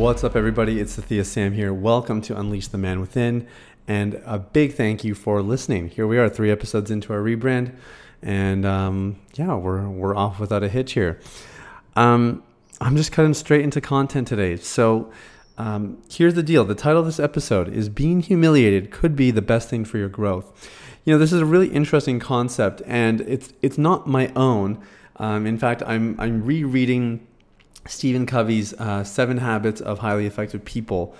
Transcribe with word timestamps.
What's 0.00 0.24
up, 0.24 0.34
everybody? 0.34 0.80
It's 0.80 0.96
Sathya 0.96 1.26
Sam 1.26 1.52
here. 1.52 1.74
Welcome 1.74 2.22
to 2.22 2.34
Unleash 2.34 2.68
the 2.68 2.78
Man 2.78 3.00
Within, 3.00 3.46
and 3.86 4.14
a 4.24 4.38
big 4.38 4.72
thank 4.72 5.04
you 5.04 5.14
for 5.14 5.42
listening. 5.42 5.90
Here 5.90 6.06
we 6.06 6.16
are, 6.16 6.26
three 6.30 6.50
episodes 6.50 6.90
into 6.90 7.12
our 7.12 7.18
rebrand, 7.18 7.74
and 8.22 8.64
um, 8.64 9.20
yeah, 9.34 9.54
we're 9.54 9.86
we're 9.90 10.16
off 10.16 10.40
without 10.40 10.62
a 10.62 10.70
hitch 10.70 10.94
here. 10.94 11.20
Um, 11.96 12.42
I'm 12.80 12.96
just 12.96 13.12
cutting 13.12 13.34
straight 13.34 13.60
into 13.60 13.82
content 13.82 14.26
today. 14.26 14.56
So 14.56 15.12
um, 15.58 16.02
here's 16.10 16.32
the 16.32 16.42
deal: 16.42 16.64
the 16.64 16.74
title 16.74 17.00
of 17.00 17.06
this 17.06 17.20
episode 17.20 17.68
is 17.68 17.90
"Being 17.90 18.22
Humiliated 18.22 18.90
Could 18.90 19.14
Be 19.14 19.30
the 19.30 19.42
Best 19.42 19.68
Thing 19.68 19.84
for 19.84 19.98
Your 19.98 20.08
Growth." 20.08 20.70
You 21.04 21.12
know, 21.12 21.18
this 21.18 21.30
is 21.30 21.42
a 21.42 21.46
really 21.46 21.68
interesting 21.68 22.18
concept, 22.20 22.80
and 22.86 23.20
it's 23.20 23.52
it's 23.60 23.76
not 23.76 24.06
my 24.06 24.32
own. 24.34 24.82
Um, 25.16 25.46
in 25.46 25.58
fact, 25.58 25.82
I'm 25.86 26.18
I'm 26.18 26.42
rereading 26.42 27.26
Stephen 27.86 28.26
Covey's 28.26 28.72
uh, 28.74 29.04
Seven 29.04 29.38
Habits 29.38 29.80
of 29.80 30.00
Highly 30.00 30.26
Effective 30.26 30.64
People. 30.64 31.14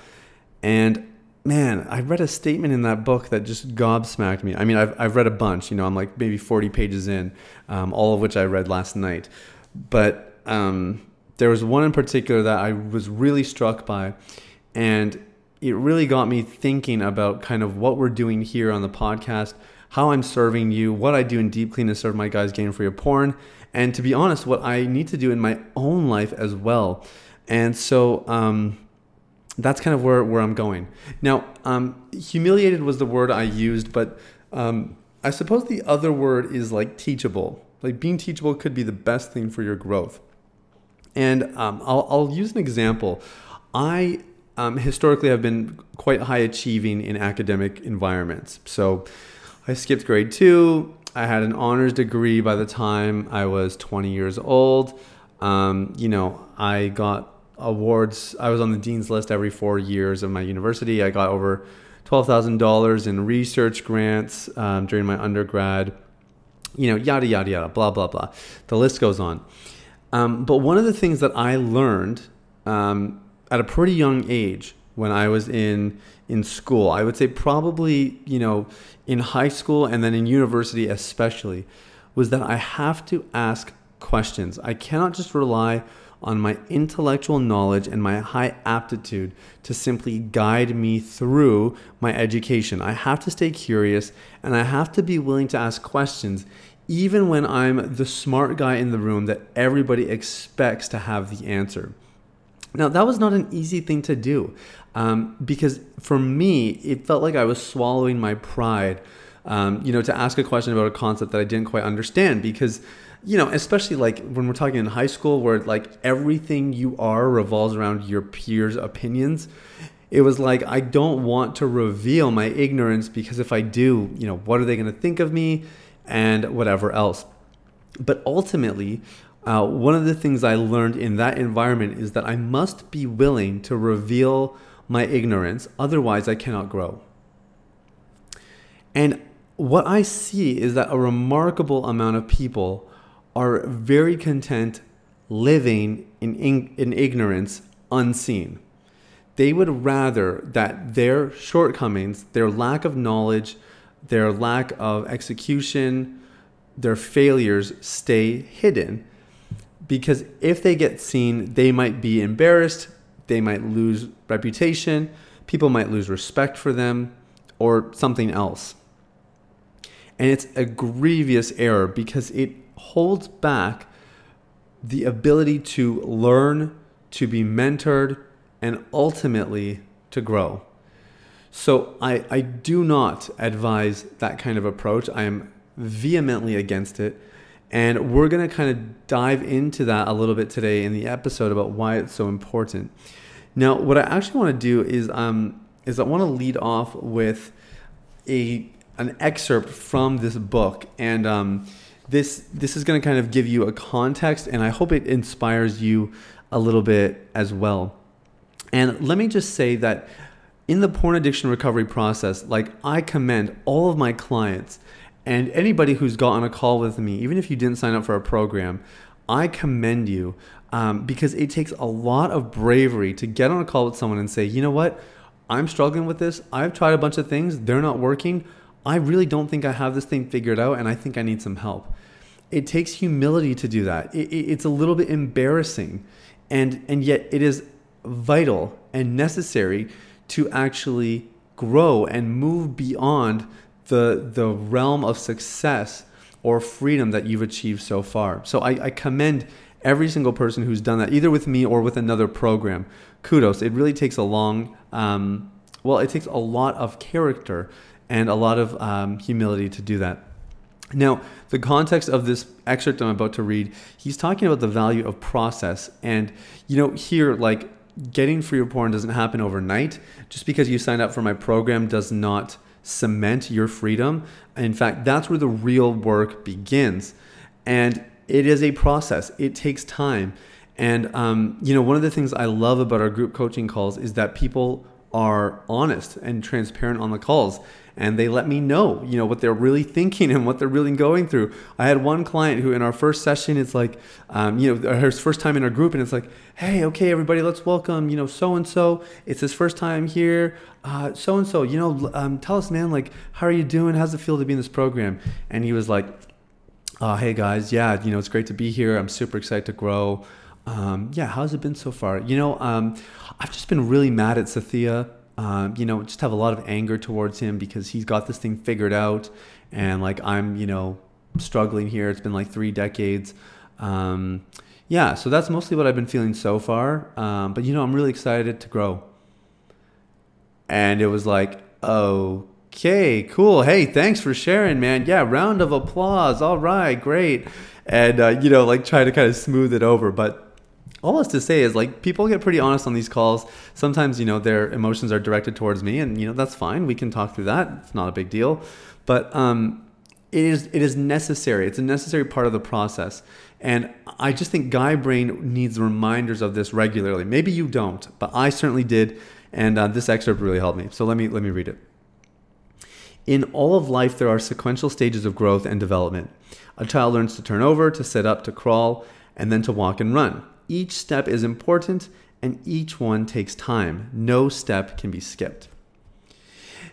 And 0.63 1.11
man, 1.45 1.87
I 1.89 2.01
read 2.01 2.21
a 2.21 2.29
statement 2.29 2.73
in 2.73 2.83
that 2.83 3.05
book 3.05 3.31
that 3.31 3.45
just 3.45 3.75
gobsmacked 3.75 4.43
me. 4.43 4.55
I 4.55 4.65
mean, 4.65 4.77
I've, 4.77 4.95
I've 4.99 5.17
read 5.17 5.27
a 5.27 5.33
bunch, 5.33 5.71
you 5.71 5.77
know, 5.77 5.87
I'm 5.87 5.95
like 5.95 6.19
maybe 6.19 6.37
40 6.37 6.69
pages 6.69 7.09
in, 7.09 7.33
um, 7.69 7.93
all 7.93 8.15
of 8.15 8.21
which 8.21 8.37
I 8.37 8.45
read 8.45 8.69
last 8.69 8.97
night. 8.97 9.29
But 9.75 10.39
um, 10.47 11.07
there 11.39 11.49
was 11.49 11.65
one 11.65 11.85
in 11.85 11.93
particular 11.93 12.43
that 12.43 12.59
I 12.59 12.73
was 12.73 13.09
really 13.09 13.45
struck 13.45 13.87
by. 13.87 14.15
And 14.75 15.25
it 15.61 15.75
really 15.75 16.07
got 16.07 16.29
me 16.29 16.43
thinking 16.43 17.03
about 17.03 17.43
kind 17.43 17.63
of 17.63 17.77
what 17.77 17.97
we're 17.97 18.09
doing 18.09 18.43
here 18.43 18.71
on 18.71 18.83
the 18.83 18.89
podcast, 18.89 19.55
how 19.91 20.13
I'm 20.13 20.23
serving 20.23 20.73
you, 20.73 20.93
what 20.93 21.15
I 21.15 21.23
do 21.23 21.39
in 21.39 21.51
Deep 21.51 21.73
Clean 21.73 21.87
to 21.89 21.95
serve 21.95 22.15
my 22.15 22.29
guys 22.29 22.53
game 22.53 22.73
for 22.73 22.83
your 22.83 22.93
porn, 22.93 23.35
and 23.73 23.95
to 23.95 24.03
be 24.03 24.15
honest, 24.15 24.47
what 24.47 24.63
I 24.63 24.87
need 24.87 25.09
to 25.09 25.17
do 25.17 25.31
in 25.31 25.39
my 25.39 25.61
own 25.77 26.09
life 26.09 26.33
as 26.33 26.55
well. 26.55 27.05
And 27.49 27.77
so 27.77 28.25
um, 28.29 28.79
that's 29.59 29.81
kind 29.81 29.95
of 29.95 30.03
where, 30.03 30.23
where 30.25 30.41
I'm 30.41 30.55
going. 30.55 30.89
Now, 31.21 31.45
um, 31.65 32.01
humiliated 32.13 32.83
was 32.83 32.99
the 32.99 33.07
word 33.07 33.31
I 33.31 33.43
used, 33.43 33.93
but 33.93 34.19
um, 34.53 34.97
I 35.23 35.31
suppose 35.31 35.67
the 35.67 35.83
other 35.83 36.13
word 36.13 36.55
is 36.55 36.73
like 36.73 36.97
teachable. 36.97 37.65
Like 37.83 37.99
being 37.99 38.17
teachable 38.17 38.55
could 38.55 38.75
be 38.75 38.83
the 38.83 38.93
best 38.93 39.33
thing 39.33 39.51
for 39.51 39.63
your 39.63 39.77
growth. 39.77 40.21
And 41.15 41.57
um, 41.57 41.83
I'll, 41.85 42.07
I'll 42.09 42.31
use 42.31 42.53
an 42.53 42.59
example. 42.59 43.21
I 43.75 44.21
um, 44.57 44.77
historically 44.77 45.29
have 45.29 45.43
been 45.43 45.79
quite 45.97 46.23
high 46.23 46.39
achieving 46.39 47.01
in 47.01 47.17
academic 47.17 47.81
environments. 47.81 48.61
So 48.65 49.05
I 49.69 49.75
skipped 49.75 50.07
grade 50.07 50.33
two. 50.33 50.95
I 51.15 51.27
had 51.27 51.43
an 51.43 51.53
honors 51.53 51.93
degree 51.93 52.41
by 52.41 52.55
the 52.55 52.67
time 52.67 53.29
I 53.31 53.47
was 53.47 53.77
20 53.77 54.11
years 54.11 54.39
old. 54.39 54.99
Um, 55.41 55.93
you 55.97 56.09
know, 56.09 56.47
I 56.57 56.89
got 56.89 57.35
awards. 57.59 58.35
I 58.41 58.51
was 58.51 58.61
on 58.61 58.73
the 58.73 58.79
dean's 58.79 59.11
list 59.11 59.31
every 59.31 59.51
four 59.51 59.79
years 59.79 60.23
of 60.23 60.31
my 60.31 60.41
university. 60.41 61.03
I 61.03 61.11
got 61.11 61.29
over 61.29 61.67
$12,000 62.07 63.07
in 63.07 63.27
research 63.27 63.85
grants 63.85 64.49
um, 64.57 64.87
during 64.87 65.05
my 65.05 65.21
undergrad. 65.21 65.93
You 66.77 66.91
know, 66.93 66.97
yada, 66.97 67.27
yada, 67.27 67.51
yada, 67.51 67.69
blah, 67.69 67.91
blah, 67.91 68.07
blah. 68.07 68.33
The 68.69 68.77
list 68.77 69.01
goes 69.01 69.21
on. 69.21 69.45
Um, 70.13 70.45
but 70.45 70.59
one 70.59 70.79
of 70.79 70.85
the 70.85 70.93
things 70.93 71.21
that 71.21 71.33
I 71.37 71.57
learned 71.57 72.23
um, 72.67 73.21
at 73.51 73.61
a 73.61 73.65
pretty 73.65 73.93
young 73.93 74.25
age 74.31 74.75
when 75.01 75.11
I 75.11 75.29
was 75.29 75.49
in 75.49 75.99
in 76.29 76.45
school. 76.45 76.91
I 76.91 77.03
would 77.03 77.17
say 77.17 77.27
probably, 77.27 78.21
you 78.25 78.39
know, 78.39 78.67
in 79.07 79.19
high 79.19 79.49
school 79.49 79.85
and 79.87 80.05
then 80.05 80.15
in 80.15 80.27
university 80.27 80.87
especially, 80.87 81.67
was 82.15 82.31
that 82.31 82.43
I 82.43 82.57
have 82.57 83.05
to 83.07 83.25
ask 83.35 83.73
questions. 83.99 84.59
I 84.61 84.75
cannot 84.75 85.15
just 85.15 85.35
rely 85.35 85.83
on 86.23 86.39
my 86.39 86.59
intellectual 86.69 87.39
knowledge 87.39 87.89
and 87.89 88.03
my 88.03 88.19
high 88.19 88.55
aptitude 88.67 89.33
to 89.63 89.73
simply 89.73 90.19
guide 90.19 90.77
me 90.77 91.01
through 91.01 91.77
my 91.99 92.15
education. 92.15 92.83
I 92.83 92.93
have 92.93 93.21
to 93.21 93.31
stay 93.31 93.51
curious 93.51 94.13
and 94.43 94.55
I 94.55 94.65
have 94.65 94.93
to 94.93 95.03
be 95.03 95.19
willing 95.19 95.49
to 95.49 95.59
ask 95.59 95.83
questions 95.83 96.45
even 96.87 97.29
when 97.29 97.47
I'm 97.47 97.95
the 97.95 98.05
smart 98.05 98.57
guy 98.59 98.77
in 98.77 98.91
the 98.91 98.99
room 98.99 99.27
that 99.27 99.41
everybody 99.57 100.11
expects 100.11 100.89
to 100.89 100.99
have 100.99 101.31
the 101.31 101.47
answer. 101.47 101.95
Now, 102.75 102.89
that 102.89 103.07
was 103.07 103.19
not 103.19 103.33
an 103.33 103.49
easy 103.51 103.81
thing 103.81 104.03
to 104.03 104.15
do 104.15 104.55
um, 104.95 105.37
because 105.45 105.81
for 105.99 106.19
me, 106.19 106.71
it 106.71 107.07
felt 107.07 107.23
like 107.23 107.35
I 107.35 107.45
was 107.45 107.65
swallowing 107.65 108.19
my 108.19 108.35
pride, 108.35 109.01
um, 109.45 109.81
you 109.85 109.93
know, 109.93 110.03
to 110.03 110.17
ask 110.17 110.39
a 110.39 110.45
question 110.45 110.73
about 110.73 110.87
a 110.87 110.91
concept 110.91 111.33
that 111.33 111.41
I 111.41 111.45
didn't 111.45 111.67
quite 111.67 111.85
understand 111.85 112.43
because, 112.43 112.81
you 113.25 113.37
know, 113.37 113.49
especially 113.49 113.97
like 113.97 114.21
when 114.21 114.47
we're 114.47 114.55
talking 114.55 114.77
in 114.77 114.87
high 114.87 115.07
school 115.07 115.41
where 115.41 115.61
like 115.61 115.91
everything 116.05 116.73
you 116.73 116.97
are 116.99 117.29
revolves 117.29 117.75
around 117.75 118.05
your 118.05 118.23
peers' 118.23 118.77
opinions. 118.77 119.49
It 120.11 120.23
was 120.23 120.41
like, 120.41 120.65
I 120.67 120.81
don't 120.81 121.23
want 121.23 121.55
to 121.57 121.67
reveal 121.69 122.33
my 122.33 122.47
ignorance 122.47 123.09
because 123.09 123.39
if 123.39 123.53
I 123.53 123.61
do, 123.61 124.11
you 124.17 124.27
know, 124.27 124.39
what 124.39 124.61
are 124.61 124.65
they 124.65 124.75
going 124.75 124.93
to 124.93 125.01
think 125.01 125.21
of 125.21 125.33
me 125.33 125.65
and 126.05 126.57
whatever 126.57 126.91
else. 126.91 127.25
But 127.99 128.23
ultimately, 128.27 129.01
uh, 129.47 129.67
one 129.67 129.95
of 129.95 130.05
the 130.05 130.15
things 130.15 130.45
I 130.45 130.55
learned 130.55 130.97
in 130.97 131.17
that 131.17 131.39
environment 131.39 131.99
is 131.99 132.13
that 132.13 132.27
I 132.27 132.37
must 132.37 132.91
be 132.91 133.07
willing 133.07 133.63
to 133.63 133.77
reveal 133.77 134.57
my 134.87 135.07
ignorance, 135.07 135.69
otherwise, 135.79 136.29
I 136.29 136.35
cannot 136.35 136.69
grow. 136.69 137.01
And 138.95 139.23
what 139.57 139.87
I 139.87 140.03
see 140.03 140.61
is 140.61 140.75
that 140.75 140.89
a 140.91 140.99
remarkable 140.99 141.87
amount 141.87 142.17
of 142.17 142.29
people 142.29 142.91
are 143.37 143.67
very 143.67 144.17
content 144.17 144.81
living 145.29 146.11
in, 146.21 146.35
in, 146.35 146.75
in 146.77 146.93
ignorance 146.93 147.63
unseen. 147.93 148.59
They 149.37 149.53
would 149.53 149.85
rather 149.85 150.41
that 150.45 150.95
their 150.95 151.31
shortcomings, 151.31 152.25
their 152.33 152.51
lack 152.51 152.85
of 152.85 152.97
knowledge, 152.97 153.57
their 154.07 154.33
lack 154.33 154.73
of 154.79 155.07
execution, 155.07 156.21
their 156.77 156.97
failures 156.97 157.73
stay 157.81 158.43
hidden 158.43 159.07
because 159.91 160.25
if 160.41 160.63
they 160.63 160.77
get 160.77 161.01
seen, 161.01 161.55
they 161.55 161.73
might 161.73 162.01
be 162.01 162.23
embarrassed, 162.23 162.87
they 163.27 163.41
might 163.41 163.65
lose 163.65 164.07
reputation, 164.29 165.11
people 165.49 165.69
might 165.69 165.91
lose 165.91 166.09
respect 166.09 166.57
for 166.57 166.73
them, 166.73 167.13
or 167.59 167.91
something 167.93 168.31
else. 168.31 168.77
And 170.17 170.31
it's 170.31 170.47
a 170.55 170.65
grievous 170.65 171.51
error 171.59 171.89
because 171.89 172.31
it 172.31 172.53
holds 172.77 173.27
back 173.27 173.89
the 174.81 175.03
ability 175.03 175.59
to 175.59 176.01
learn, 176.03 176.79
to 177.11 177.27
be 177.27 177.43
mentored, 177.43 178.17
and 178.63 178.85
ultimately 178.93 179.81
to 180.13 180.21
grow. 180.21 180.63
So 181.51 181.97
I, 182.01 182.25
I 182.31 182.43
do 182.43 182.85
not 182.85 183.29
advise 183.39 184.05
that 184.21 184.39
kind 184.39 184.57
of 184.57 184.65
approach. 184.65 185.11
I 185.13 185.25
am 185.25 185.53
vehemently 185.77 186.55
against 186.55 187.01
it. 187.01 187.21
And 187.71 188.13
we're 188.13 188.29
going 188.29 188.49
to 188.49 188.53
kind 188.55 188.71
of 188.71 189.07
dive 189.07 189.43
into 189.43 189.85
that 189.85 190.09
a 190.09 190.13
little 190.13 190.35
bit 190.35 190.51
today 190.51 190.85
in 190.85 190.93
the 190.93 191.07
episode 191.07 191.53
about 191.53 191.71
why 191.71 191.99
it's 191.99 192.13
so 192.13 192.29
important. 192.29 192.91
Now, 193.55 193.79
what 193.79 193.97
I 193.97 194.03
actually 194.03 194.41
want 194.41 194.61
to 194.61 194.67
do 194.67 194.89
is 194.89 195.09
um, 195.11 195.61
is 195.87 195.99
I 195.99 196.03
want 196.05 196.21
to 196.21 196.27
lead 196.27 196.57
off 196.57 196.95
with 196.95 197.53
a 198.29 198.67
an 198.99 199.17
excerpt 199.19 199.71
from 199.71 200.19
this 200.19 200.37
book, 200.37 200.87
and 200.99 201.27
um, 201.27 201.67
this 202.09 202.45
this 202.53 202.77
is 202.77 202.85
going 202.85 203.01
to 203.01 203.05
kind 203.05 203.19
of 203.19 203.31
give 203.31 203.47
you 203.47 203.65
a 203.65 203.73
context, 203.73 204.47
and 204.47 204.63
I 204.63 204.69
hope 204.69 204.93
it 204.93 205.07
inspires 205.07 205.81
you 205.83 206.13
a 206.53 206.59
little 206.59 206.83
bit 206.83 207.29
as 207.35 207.53
well. 207.53 207.97
And 208.73 209.07
let 209.07 209.19
me 209.19 209.27
just 209.27 209.55
say 209.55 209.77
that 209.77 210.09
in 210.69 210.81
the 210.81 210.89
porn 210.89 211.17
addiction 211.17 211.51
recovery 211.51 211.85
process, 211.85 212.45
like 212.45 212.71
I 212.85 213.01
commend 213.01 213.57
all 213.65 213.91
of 213.91 213.97
my 213.97 214.13
clients 214.13 214.79
and 215.31 215.49
anybody 215.51 215.95
who's 215.95 216.17
got 216.17 216.31
on 216.31 216.43
a 216.43 216.51
call 216.51 216.81
with 216.81 216.99
me, 216.99 217.21
even 217.21 217.39
if 217.39 217.51
you 217.51 217.57
didn't 217.57 217.79
sign 217.79 217.95
up 217.95 218.05
for 218.05 218.17
a 218.17 218.21
program, 218.21 218.83
I 219.29 219.47
commend 219.47 220.09
you 220.09 220.35
um, 220.73 221.07
because 221.07 221.35
it 221.35 221.51
takes 221.51 221.71
a 221.79 221.85
lot 221.85 222.33
of 222.33 222.51
bravery 222.51 223.15
to 223.15 223.29
get 223.29 223.53
on 223.53 223.61
a 223.61 223.65
call 223.65 223.85
with 223.85 223.95
someone 223.95 224.19
and 224.19 224.29
say, 224.29 224.45
you 224.45 224.61
know 224.61 224.73
what, 224.73 225.01
I'm 225.49 225.69
struggling 225.69 226.05
with 226.05 226.19
this. 226.19 226.43
I've 226.53 226.73
tried 226.73 226.95
a 226.95 226.99
bunch 226.99 227.17
of 227.17 227.29
things, 227.29 227.61
they're 227.61 227.81
not 227.81 228.01
working. 228.01 228.45
I 228.85 228.97
really 228.97 229.25
don't 229.25 229.47
think 229.47 229.65
I 229.65 229.71
have 229.71 229.95
this 229.95 230.05
thing 230.05 230.29
figured 230.29 230.59
out, 230.59 230.81
and 230.81 230.89
I 230.89 230.97
think 230.97 231.17
I 231.17 231.23
need 231.23 231.41
some 231.41 231.57
help. 231.57 231.95
It 232.51 232.67
takes 232.67 232.95
humility 232.95 233.55
to 233.55 233.69
do 233.69 233.85
that. 233.85 234.13
It, 234.13 234.33
it, 234.33 234.51
it's 234.51 234.65
a 234.65 234.69
little 234.69 234.97
bit 234.97 235.11
embarrassing, 235.11 236.05
and 236.51 236.85
and 236.89 237.05
yet 237.05 237.29
it 237.31 237.41
is 237.41 237.63
vital 238.05 238.77
and 238.93 239.17
necessary 239.17 239.89
to 240.29 240.51
actually 240.51 241.29
grow 241.55 242.05
and 242.07 242.35
move 242.35 242.75
beyond 242.75 243.47
the 243.91 244.31
the 244.35 244.49
realm 244.49 245.05
of 245.05 245.19
success 245.19 246.05
or 246.43 246.61
freedom 246.61 247.11
that 247.11 247.27
you've 247.27 247.43
achieved 247.43 247.83
so 247.83 248.03
far. 248.03 248.43
So 248.45 248.61
I, 248.61 248.87
I 248.87 248.91
commend 248.91 249.47
every 249.83 250.09
single 250.09 250.33
person 250.33 250.65
who's 250.65 250.81
done 250.81 250.99
that, 250.99 251.13
either 251.13 251.31
with 251.31 251.47
me 251.47 251.67
or 251.67 251.83
with 251.83 251.97
another 251.97 252.29
program. 252.29 252.87
Kudos. 253.23 253.63
It 253.63 253.73
really 253.73 253.93
takes 253.93 254.17
a 254.17 254.23
long, 254.23 254.77
um, 254.93 255.51
well, 255.83 255.99
it 255.99 256.11
takes 256.11 256.27
a 256.27 256.41
lot 256.59 256.75
of 256.77 256.99
character 256.99 257.69
and 258.09 258.29
a 258.29 258.35
lot 258.35 258.59
of 258.59 258.81
um, 258.81 259.19
humility 259.19 259.69
to 259.69 259.83
do 259.83 259.99
that. 259.99 260.25
Now, 260.93 261.21
the 261.51 261.59
context 261.59 262.09
of 262.09 262.27
this 262.27 262.47
excerpt 262.67 263.01
I'm 263.03 263.09
about 263.09 263.35
to 263.35 263.43
read, 263.43 263.73
he's 263.97 264.17
talking 264.17 264.49
about 264.49 264.61
the 264.61 264.69
value 264.69 265.07
of 265.07 265.21
process. 265.21 265.91
And, 266.03 266.33
you 266.67 266.77
know, 266.77 266.91
here, 266.91 267.35
like, 267.35 267.69
getting 268.13 268.43
free 268.43 268.65
porn 268.65 268.91
doesn't 268.93 269.11
happen 269.11 269.41
overnight. 269.41 270.01
Just 270.29 270.47
because 270.47 270.69
you 270.69 270.79
signed 270.79 271.03
up 271.03 271.13
for 271.13 271.23
my 271.23 271.35
program 271.35 271.87
does 271.87 272.11
not 272.11 272.57
cement 272.83 273.51
your 273.51 273.69
freedom. 273.69 274.25
In 274.57 274.73
fact, 274.73 275.05
that's 275.05 275.29
where 275.29 275.39
the 275.39 275.49
real 275.49 275.93
work 275.93 276.45
begins. 276.45 277.15
And 277.67 278.05
it 278.29 278.47
is 278.47 278.63
a 278.63 278.73
process, 278.73 279.33
it 279.39 279.55
takes 279.55 279.85
time. 279.85 280.33
And, 280.77 281.15
um, 281.15 281.59
you 281.63 281.75
know, 281.75 281.83
one 281.83 281.97
of 281.97 282.03
the 282.03 282.11
things 282.11 282.33
I 282.33 282.47
love 282.47 282.79
about 282.79 283.01
our 283.01 283.11
group 283.11 283.35
coaching 283.35 283.69
calls 283.69 283.99
is 283.99 284.15
that 284.15 284.35
people 284.35 284.87
are 285.13 285.63
honest 285.69 286.17
and 286.17 286.43
transparent 286.43 287.01
on 287.01 287.11
the 287.11 287.19
calls 287.19 287.61
and 288.01 288.19
they 288.19 288.29
let 288.29 288.49
me 288.49 288.61
know 288.61 289.05
you 289.05 289.17
know 289.17 289.27
what 289.27 289.41
they're 289.41 289.53
really 289.53 289.83
thinking 289.83 290.33
and 290.33 290.47
what 290.47 290.59
they're 290.59 290.67
really 290.67 290.91
going 290.91 291.29
through. 291.29 291.53
I 291.79 291.87
had 291.87 292.03
one 292.03 292.25
client 292.25 292.63
who 292.63 292.73
in 292.73 292.83
our 292.83 292.93
first 292.93 293.23
session 293.23 293.57
it's 293.57 293.75
like 293.75 294.01
um, 294.31 294.59
you 294.59 294.75
know 294.75 294.99
her 294.99 295.13
first 295.13 295.39
time 295.39 295.57
in 295.57 295.63
our 295.63 295.71
group 295.71 295.93
and 295.93 296.03
it's 296.03 296.13
like 296.13 296.29
hey 296.57 296.83
okay 296.87 297.13
everybody 297.13 297.43
let's 297.43 297.65
welcome 297.65 298.09
you 298.09 298.17
know 298.17 298.27
so 298.27 298.57
and 298.57 298.67
so 298.67 299.05
it's 299.27 299.41
his 299.41 299.53
first 299.53 299.77
time 299.77 300.09
here. 300.09 300.57
So 301.15 301.37
and 301.37 301.47
so 301.47 301.63
you 301.63 301.79
know 301.79 302.11
um, 302.15 302.39
tell 302.39 302.57
us 302.57 302.71
man 302.71 302.91
like 302.91 303.13
how 303.33 303.47
are 303.47 303.53
you 303.53 303.65
doing? 303.65 303.95
How's 303.95 304.15
it 304.15 304.19
feel 304.19 304.39
to 304.39 304.45
be 304.45 304.55
in 304.55 304.59
this 304.59 304.69
program? 304.69 305.21
And 305.51 305.63
he 305.63 305.73
was 305.75 305.89
like 305.89 306.07
uh, 307.01 307.17
hey 307.17 307.35
guys 307.35 307.71
yeah 307.71 308.03
you 308.03 308.11
know 308.11 308.19
it's 308.19 308.29
great 308.29 308.47
to 308.47 308.55
be 308.55 308.71
here. 308.71 308.97
I'm 308.97 309.11
super 309.11 309.37
excited 309.37 309.67
to 309.67 309.73
grow. 309.73 310.25
Um, 310.65 311.11
yeah 311.13 311.27
how's 311.27 311.53
it 311.53 311.61
been 311.61 311.75
so 311.75 311.93
far? 311.93 312.19
You 312.19 312.39
know 312.39 312.59
um, 312.61 312.97
i've 313.39 313.53
just 313.53 313.69
been 313.69 313.89
really 313.89 314.11
mad 314.11 314.39
at 314.39 314.47
Sathya 314.47 315.11
um, 315.39 315.75
you 315.77 315.87
know, 315.87 316.03
just 316.03 316.21
have 316.21 316.33
a 316.33 316.37
lot 316.37 316.53
of 316.53 316.69
anger 316.69 316.99
towards 316.99 317.39
him 317.41 317.59
because 317.59 317.91
he's 317.91 318.05
got 318.05 318.27
this 318.27 318.39
thing 318.39 318.57
figured 318.57 318.93
out, 318.93 319.31
and 319.73 320.03
like 320.03 320.21
I'm, 320.23 320.57
you 320.57 320.67
know, 320.67 320.99
struggling 321.39 321.89
here. 321.89 322.11
It's 322.11 322.21
been 322.21 322.33
like 322.33 322.49
three 322.49 322.71
decades. 322.71 323.35
Um, 323.79 324.45
yeah, 324.89 325.15
so 325.15 325.31
that's 325.31 325.49
mostly 325.49 325.77
what 325.77 325.87
I've 325.87 325.95
been 325.95 326.07
feeling 326.07 326.35
so 326.35 326.59
far. 326.59 327.09
Um, 327.19 327.55
but 327.55 327.65
you 327.65 327.73
know, 327.73 327.83
I'm 327.83 327.95
really 327.95 328.11
excited 328.11 328.61
to 328.61 328.69
grow. 328.69 329.05
And 330.69 331.01
it 331.01 331.07
was 331.07 331.27
like, 331.27 331.61
okay, 331.83 333.23
cool. 333.25 333.63
Hey, 333.63 333.87
thanks 333.87 334.21
for 334.21 334.35
sharing, 334.35 334.81
man. 334.81 335.07
Yeah, 335.07 335.23
round 335.23 335.63
of 335.63 335.73
applause. 335.73 336.43
All 336.43 336.59
right, 336.59 337.01
great. 337.01 337.47
And 337.87 338.21
uh, 338.21 338.29
you 338.41 338.51
know, 338.51 338.65
like 338.65 338.85
try 338.85 339.05
to 339.05 339.13
kind 339.13 339.29
of 339.29 339.37
smooth 339.37 339.73
it 339.73 339.83
over, 339.83 340.13
but 340.13 340.50
all 341.03 341.19
is 341.21 341.29
to 341.29 341.41
say 341.41 341.63
is 341.63 341.75
like 341.75 342.03
people 342.03 342.29
get 342.29 342.41
pretty 342.41 342.61
honest 342.61 342.87
on 342.87 342.95
these 342.95 343.09
calls. 343.09 343.47
Sometimes, 343.75 344.21
you 344.21 344.27
know, 344.27 344.39
their 344.39 344.71
emotions 344.71 345.13
are 345.13 345.21
directed 345.21 345.57
towards 345.57 345.83
me 345.83 345.99
and 345.99 346.21
you 346.21 346.27
know, 346.27 346.33
that's 346.33 346.55
fine. 346.55 346.87
We 346.87 346.95
can 346.95 347.11
talk 347.11 347.35
through 347.35 347.45
that. 347.45 347.69
It's 347.83 347.95
not 347.95 348.09
a 348.09 348.13
big 348.13 348.29
deal. 348.29 348.61
But 349.07 349.35
um 349.35 349.87
it 350.33 350.45
is 350.45 350.67
it 350.67 350.83
is 350.83 350.97
necessary. 350.97 351.67
It's 351.67 351.79
a 351.79 351.83
necessary 351.83 352.25
part 352.25 352.47
of 352.47 352.53
the 352.53 352.61
process. 352.61 353.23
And 353.61 353.93
I 354.19 354.33
just 354.33 354.51
think 354.51 354.71
guy 354.71 354.95
brain 354.95 355.53
needs 355.53 355.79
reminders 355.79 356.43
of 356.43 356.55
this 356.55 356.73
regularly. 356.73 357.25
Maybe 357.25 357.51
you 357.51 357.67
don't, 357.67 358.07
but 358.19 358.31
I 358.35 358.51
certainly 358.51 358.85
did 358.85 359.19
and 359.53 359.79
uh, 359.79 359.89
this 359.89 360.09
excerpt 360.09 360.41
really 360.41 360.59
helped 360.59 360.79
me. 360.79 360.89
So 360.91 361.05
let 361.05 361.17
me 361.17 361.29
let 361.29 361.43
me 361.43 361.51
read 361.51 361.69
it. 361.69 361.79
In 363.27 363.45
all 363.53 363.75
of 363.75 363.89
life 363.89 364.19
there 364.19 364.29
are 364.29 364.39
sequential 364.39 364.91
stages 364.91 365.25
of 365.25 365.35
growth 365.35 365.65
and 365.65 365.81
development. 365.81 366.31
A 366.77 366.85
child 366.85 367.15
learns 367.15 367.37
to 367.37 367.43
turn 367.43 367.63
over, 367.63 367.91
to 367.91 368.05
sit 368.05 368.25
up, 368.27 368.45
to 368.45 368.53
crawl, 368.53 369.05
and 369.37 369.51
then 369.51 369.63
to 369.63 369.73
walk 369.73 370.01
and 370.01 370.15
run. 370.15 370.43
Each 370.71 370.93
step 370.93 371.27
is 371.27 371.43
important 371.43 372.09
and 372.41 372.61
each 372.65 373.01
one 373.01 373.27
takes 373.27 373.57
time. 373.57 374.09
No 374.13 374.49
step 374.49 374.97
can 374.97 375.11
be 375.11 375.19
skipped. 375.19 375.67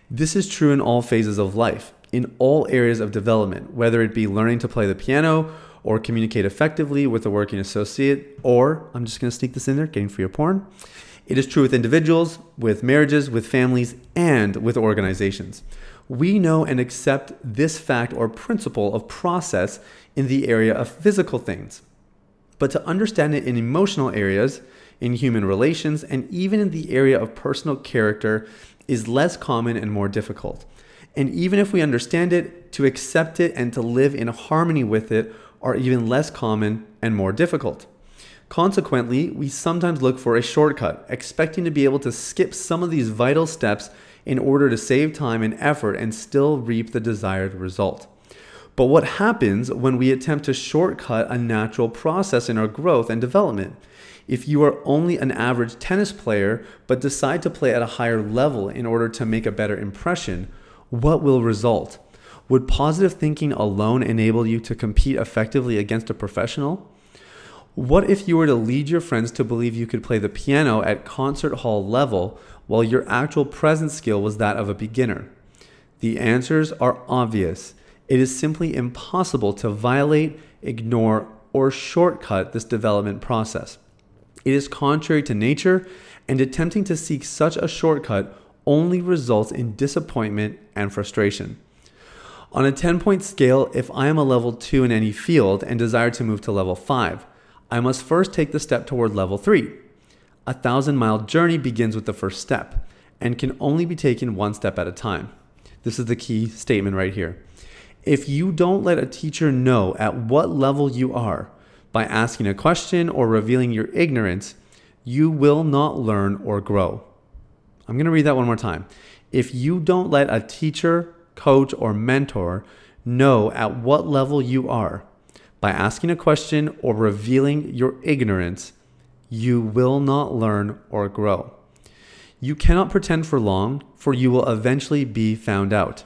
This 0.09 0.35
is 0.35 0.49
true 0.49 0.71
in 0.71 0.81
all 0.81 1.03
phases 1.03 1.37
of 1.37 1.55
life, 1.55 1.93
in 2.11 2.35
all 2.39 2.65
areas 2.71 2.99
of 2.99 3.11
development, 3.11 3.75
whether 3.75 4.01
it 4.01 4.15
be 4.15 4.25
learning 4.25 4.57
to 4.59 4.67
play 4.67 4.87
the 4.87 4.95
piano 4.95 5.53
or 5.83 5.99
communicate 5.99 6.43
effectively 6.43 7.05
with 7.05 7.23
a 7.23 7.29
working 7.29 7.59
associate, 7.59 8.39
or 8.41 8.89
I'm 8.95 9.05
just 9.05 9.19
going 9.19 9.29
to 9.29 9.37
sneak 9.37 9.53
this 9.53 9.67
in 9.67 9.77
there, 9.77 9.85
getting 9.85 10.09
free 10.09 10.25
of 10.25 10.33
porn. 10.33 10.65
It 11.27 11.37
is 11.37 11.45
true 11.45 11.61
with 11.61 11.73
individuals, 11.73 12.39
with 12.57 12.81
marriages, 12.81 13.29
with 13.29 13.45
families, 13.45 13.93
and 14.15 14.55
with 14.55 14.75
organizations. 14.75 15.61
We 16.09 16.39
know 16.39 16.65
and 16.65 16.79
accept 16.79 17.33
this 17.43 17.77
fact 17.77 18.11
or 18.11 18.27
principle 18.27 18.95
of 18.95 19.07
process 19.07 19.79
in 20.15 20.29
the 20.29 20.47
area 20.47 20.73
of 20.73 20.89
physical 20.89 21.37
things 21.37 21.83
but 22.59 22.71
to 22.71 22.85
understand 22.85 23.35
it 23.35 23.45
in 23.45 23.57
emotional 23.57 24.09
areas, 24.09 24.61
in 24.99 25.13
human 25.13 25.45
relations, 25.45 26.03
and 26.03 26.29
even 26.31 26.59
in 26.59 26.71
the 26.71 26.91
area 26.91 27.19
of 27.21 27.35
personal 27.35 27.75
character 27.75 28.47
is 28.87 29.07
less 29.07 29.37
common 29.37 29.77
and 29.77 29.91
more 29.91 30.07
difficult. 30.07 30.65
And 31.15 31.29
even 31.29 31.59
if 31.59 31.73
we 31.73 31.81
understand 31.81 32.33
it, 32.33 32.71
to 32.73 32.85
accept 32.85 33.39
it 33.39 33.53
and 33.55 33.73
to 33.73 33.81
live 33.81 34.13
in 34.13 34.27
harmony 34.27 34.83
with 34.83 35.11
it 35.11 35.33
are 35.61 35.75
even 35.75 36.07
less 36.07 36.29
common 36.29 36.85
and 37.01 37.15
more 37.15 37.31
difficult. 37.31 37.87
Consequently, 38.49 39.29
we 39.31 39.49
sometimes 39.49 40.01
look 40.01 40.19
for 40.19 40.37
a 40.37 40.41
shortcut, 40.41 41.05
expecting 41.09 41.65
to 41.65 41.71
be 41.71 41.83
able 41.83 41.99
to 41.99 42.11
skip 42.11 42.53
some 42.53 42.83
of 42.83 42.91
these 42.91 43.09
vital 43.09 43.45
steps 43.45 43.89
in 44.25 44.39
order 44.39 44.69
to 44.69 44.77
save 44.77 45.13
time 45.13 45.41
and 45.41 45.55
effort 45.55 45.95
and 45.95 46.13
still 46.13 46.57
reap 46.57 46.91
the 46.91 46.99
desired 46.99 47.53
result. 47.55 48.07
But 48.77 48.85
what 48.85 49.17
happens 49.17 49.73
when 49.73 49.97
we 49.97 50.11
attempt 50.11 50.45
to 50.45 50.53
shortcut 50.53 51.31
a 51.31 51.37
natural 51.37 51.89
process 51.89 52.47
in 52.47 52.59
our 52.59 52.67
growth 52.67 53.09
and 53.09 53.19
development? 53.19 53.75
If 54.27 54.47
you 54.47 54.61
are 54.63 54.77
only 54.85 55.17
an 55.17 55.31
average 55.31 55.79
tennis 55.79 56.11
player 56.11 56.63
but 56.85 57.01
decide 57.01 57.41
to 57.41 57.49
play 57.49 57.73
at 57.73 57.81
a 57.81 57.97
higher 57.97 58.21
level 58.21 58.69
in 58.69 58.85
order 58.85 59.09
to 59.09 59.25
make 59.25 59.47
a 59.47 59.51
better 59.51 59.75
impression, 59.75 60.47
what 60.91 61.23
will 61.23 61.41
result? 61.41 61.97
Would 62.49 62.67
positive 62.67 63.13
thinking 63.13 63.51
alone 63.51 64.03
enable 64.03 64.45
you 64.45 64.59
to 64.59 64.75
compete 64.75 65.15
effectively 65.15 65.79
against 65.79 66.11
a 66.11 66.13
professional? 66.13 66.87
What 67.73 68.07
if 68.07 68.27
you 68.27 68.37
were 68.37 68.45
to 68.45 68.53
lead 68.53 68.89
your 68.89 69.01
friends 69.01 69.31
to 69.31 69.43
believe 69.43 69.75
you 69.75 69.87
could 69.87 70.03
play 70.03 70.19
the 70.19 70.29
piano 70.29 70.83
at 70.83 71.03
concert 71.03 71.55
hall 71.55 71.83
level 71.83 72.39
while 72.67 72.83
your 72.83 73.09
actual 73.09 73.45
present 73.45 73.89
skill 73.89 74.21
was 74.21 74.37
that 74.37 74.55
of 74.55 74.69
a 74.69 74.75
beginner? 74.75 75.29
The 75.99 76.19
answers 76.19 76.71
are 76.73 76.99
obvious. 77.07 77.73
It 78.07 78.19
is 78.19 78.37
simply 78.37 78.75
impossible 78.75 79.53
to 79.53 79.69
violate, 79.69 80.39
ignore, 80.61 81.27
or 81.53 81.71
shortcut 81.71 82.53
this 82.53 82.63
development 82.63 83.21
process. 83.21 83.77
It 84.45 84.53
is 84.53 84.67
contrary 84.67 85.23
to 85.23 85.33
nature, 85.33 85.87
and 86.27 86.39
attempting 86.39 86.83
to 86.85 86.97
seek 86.97 87.23
such 87.23 87.57
a 87.57 87.67
shortcut 87.67 88.33
only 88.65 89.01
results 89.01 89.51
in 89.51 89.75
disappointment 89.75 90.59
and 90.75 90.93
frustration. 90.93 91.57
On 92.51 92.65
a 92.65 92.71
10 92.71 92.99
point 92.99 93.23
scale, 93.23 93.69
if 93.73 93.91
I 93.91 94.07
am 94.07 94.17
a 94.17 94.23
level 94.23 94.53
2 94.53 94.83
in 94.83 94.91
any 94.91 95.11
field 95.11 95.63
and 95.63 95.77
desire 95.77 96.11
to 96.11 96.23
move 96.23 96.41
to 96.41 96.51
level 96.51 96.75
5, 96.75 97.25
I 97.69 97.79
must 97.79 98.03
first 98.03 98.33
take 98.33 98.51
the 98.51 98.59
step 98.59 98.87
toward 98.87 99.15
level 99.15 99.37
3. 99.37 99.69
A 100.45 100.53
thousand 100.53 100.95
mile 100.95 101.19
journey 101.19 101.57
begins 101.57 101.95
with 101.95 102.05
the 102.05 102.13
first 102.13 102.39
step 102.39 102.87
and 103.19 103.37
can 103.37 103.57
only 103.59 103.85
be 103.85 103.95
taken 103.95 104.35
one 104.35 104.53
step 104.53 104.79
at 104.79 104.87
a 104.87 104.93
time. 104.93 105.29
This 105.83 105.99
is 105.99 106.05
the 106.05 106.15
key 106.15 106.47
statement 106.47 106.95
right 106.95 107.13
here. 107.13 107.37
If 108.07 108.29
you 108.29 108.53
don't 108.53 108.85
let 108.85 108.99
a 108.99 109.05
teacher 109.05 109.51
know 109.51 109.93
at 109.99 110.15
what 110.15 110.49
level 110.49 110.89
you 110.89 111.13
are 111.13 111.51
by 111.91 112.05
asking 112.05 112.47
a 112.47 112.53
question 112.53 113.09
or 113.09 113.27
revealing 113.27 113.73
your 113.73 113.89
ignorance, 113.93 114.55
you 115.03 115.29
will 115.29 115.65
not 115.65 115.99
learn 115.99 116.41
or 116.45 116.61
grow. 116.61 117.03
I'm 117.85 117.97
going 117.97 118.05
to 118.05 118.11
read 118.11 118.25
that 118.25 118.37
one 118.37 118.45
more 118.45 118.55
time. 118.55 118.85
If 119.33 119.53
you 119.53 119.81
don't 119.81 120.09
let 120.09 120.33
a 120.33 120.39
teacher, 120.39 121.15
coach, 121.35 121.73
or 121.77 121.93
mentor 121.93 122.63
know 123.03 123.51
at 123.51 123.75
what 123.75 124.07
level 124.07 124.41
you 124.41 124.69
are 124.69 125.03
by 125.59 125.71
asking 125.71 126.09
a 126.09 126.15
question 126.15 126.77
or 126.81 126.95
revealing 126.95 127.73
your 127.73 127.95
ignorance, 128.03 128.71
you 129.29 129.59
will 129.59 129.99
not 129.99 130.33
learn 130.33 130.79
or 130.89 131.09
grow. 131.09 131.53
You 132.39 132.55
cannot 132.55 132.89
pretend 132.89 133.27
for 133.27 133.37
long, 133.37 133.83
for 133.97 134.13
you 134.13 134.31
will 134.31 134.47
eventually 134.47 135.03
be 135.03 135.35
found 135.35 135.73
out. 135.73 136.05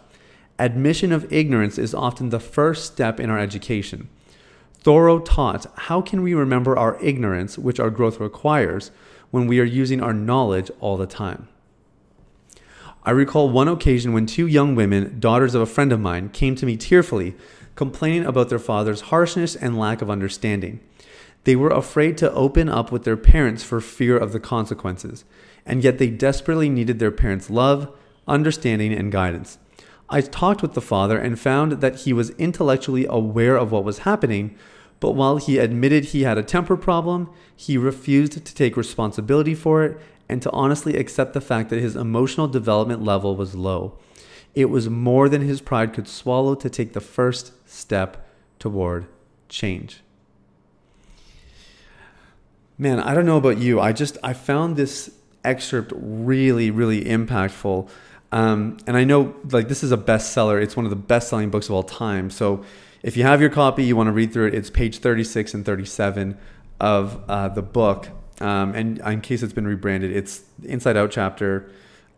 Admission 0.61 1.11
of 1.11 1.33
ignorance 1.33 1.79
is 1.79 1.95
often 1.95 2.29
the 2.29 2.39
first 2.39 2.85
step 2.85 3.19
in 3.19 3.31
our 3.31 3.39
education. 3.39 4.07
Thoreau 4.75 5.19
taught 5.19 5.65
how 5.75 6.01
can 6.01 6.21
we 6.21 6.35
remember 6.35 6.77
our 6.77 7.01
ignorance, 7.01 7.57
which 7.57 7.79
our 7.79 7.89
growth 7.89 8.19
requires, 8.19 8.91
when 9.31 9.47
we 9.47 9.59
are 9.59 9.63
using 9.63 10.03
our 10.03 10.13
knowledge 10.13 10.69
all 10.79 10.97
the 10.97 11.07
time. 11.07 11.47
I 13.03 13.09
recall 13.09 13.49
one 13.49 13.67
occasion 13.67 14.13
when 14.13 14.27
two 14.27 14.45
young 14.45 14.75
women, 14.75 15.19
daughters 15.19 15.55
of 15.55 15.63
a 15.63 15.65
friend 15.65 15.91
of 15.91 15.99
mine, 15.99 16.29
came 16.29 16.53
to 16.57 16.67
me 16.67 16.77
tearfully, 16.77 17.33
complaining 17.75 18.27
about 18.27 18.49
their 18.49 18.59
father's 18.59 19.01
harshness 19.01 19.55
and 19.55 19.79
lack 19.79 20.03
of 20.03 20.11
understanding. 20.11 20.79
They 21.43 21.55
were 21.55 21.71
afraid 21.71 22.19
to 22.19 22.31
open 22.33 22.69
up 22.69 22.91
with 22.91 23.03
their 23.03 23.17
parents 23.17 23.63
for 23.63 23.81
fear 23.81 24.15
of 24.15 24.31
the 24.31 24.39
consequences, 24.39 25.25
and 25.65 25.83
yet 25.83 25.97
they 25.97 26.11
desperately 26.11 26.69
needed 26.69 26.99
their 26.99 27.09
parents' 27.09 27.49
love, 27.49 27.91
understanding, 28.27 28.93
and 28.93 29.11
guidance. 29.11 29.57
I 30.11 30.19
talked 30.19 30.61
with 30.61 30.73
the 30.73 30.81
father 30.81 31.17
and 31.17 31.39
found 31.39 31.73
that 31.79 32.01
he 32.01 32.11
was 32.11 32.31
intellectually 32.31 33.05
aware 33.09 33.55
of 33.55 33.71
what 33.71 33.85
was 33.85 33.99
happening, 33.99 34.55
but 34.99 35.11
while 35.11 35.37
he 35.37 35.57
admitted 35.57 36.05
he 36.05 36.23
had 36.23 36.37
a 36.37 36.43
temper 36.43 36.75
problem, 36.75 37.29
he 37.55 37.77
refused 37.77 38.33
to 38.33 38.53
take 38.53 38.75
responsibility 38.75 39.55
for 39.55 39.83
it 39.85 39.97
and 40.27 40.41
to 40.41 40.51
honestly 40.51 40.97
accept 40.97 41.33
the 41.33 41.41
fact 41.41 41.69
that 41.69 41.79
his 41.79 41.95
emotional 41.95 42.47
development 42.47 43.03
level 43.03 43.37
was 43.37 43.55
low. 43.55 43.97
It 44.53 44.65
was 44.65 44.89
more 44.89 45.29
than 45.29 45.41
his 45.41 45.61
pride 45.61 45.93
could 45.93 46.09
swallow 46.09 46.55
to 46.55 46.69
take 46.69 46.91
the 46.91 46.99
first 46.99 47.53
step 47.67 48.27
toward 48.59 49.07
change. 49.47 50.01
Man, 52.77 52.99
I 52.99 53.13
don't 53.13 53.25
know 53.25 53.37
about 53.37 53.59
you. 53.59 53.79
I 53.79 53.93
just 53.93 54.17
I 54.21 54.33
found 54.33 54.75
this 54.75 55.11
excerpt 55.45 55.93
really, 55.95 56.69
really 56.69 57.05
impactful. 57.05 57.89
Um, 58.31 58.77
and 58.87 58.95
I 58.95 59.03
know 59.03 59.35
like 59.51 59.67
this 59.67 59.83
is 59.83 59.91
a 59.91 59.97
bestseller. 59.97 60.61
It's 60.61 60.75
one 60.75 60.85
of 60.85 60.89
the 60.89 60.95
best-selling 60.95 61.49
books 61.49 61.67
of 61.67 61.75
all 61.75 61.83
time. 61.83 62.29
So 62.29 62.63
if 63.03 63.17
you 63.17 63.23
have 63.23 63.41
your 63.41 63.49
copy, 63.49 63.83
you 63.83 63.95
want 63.95 64.07
to 64.07 64.13
read 64.13 64.31
through 64.31 64.47
it. 64.47 64.55
It's 64.55 64.69
page 64.69 64.99
36 64.99 65.53
and 65.53 65.65
37 65.65 66.37
of 66.79 67.21
uh, 67.27 67.49
the 67.49 67.61
book. 67.61 68.09
Um, 68.39 68.73
and 68.73 68.99
in 68.99 69.21
case 69.21 69.43
it's 69.43 69.53
been 69.53 69.67
rebranded, 69.67 70.11
it's 70.11 70.43
Inside 70.63 70.97
Out 70.97 71.11
chapter 71.11 71.69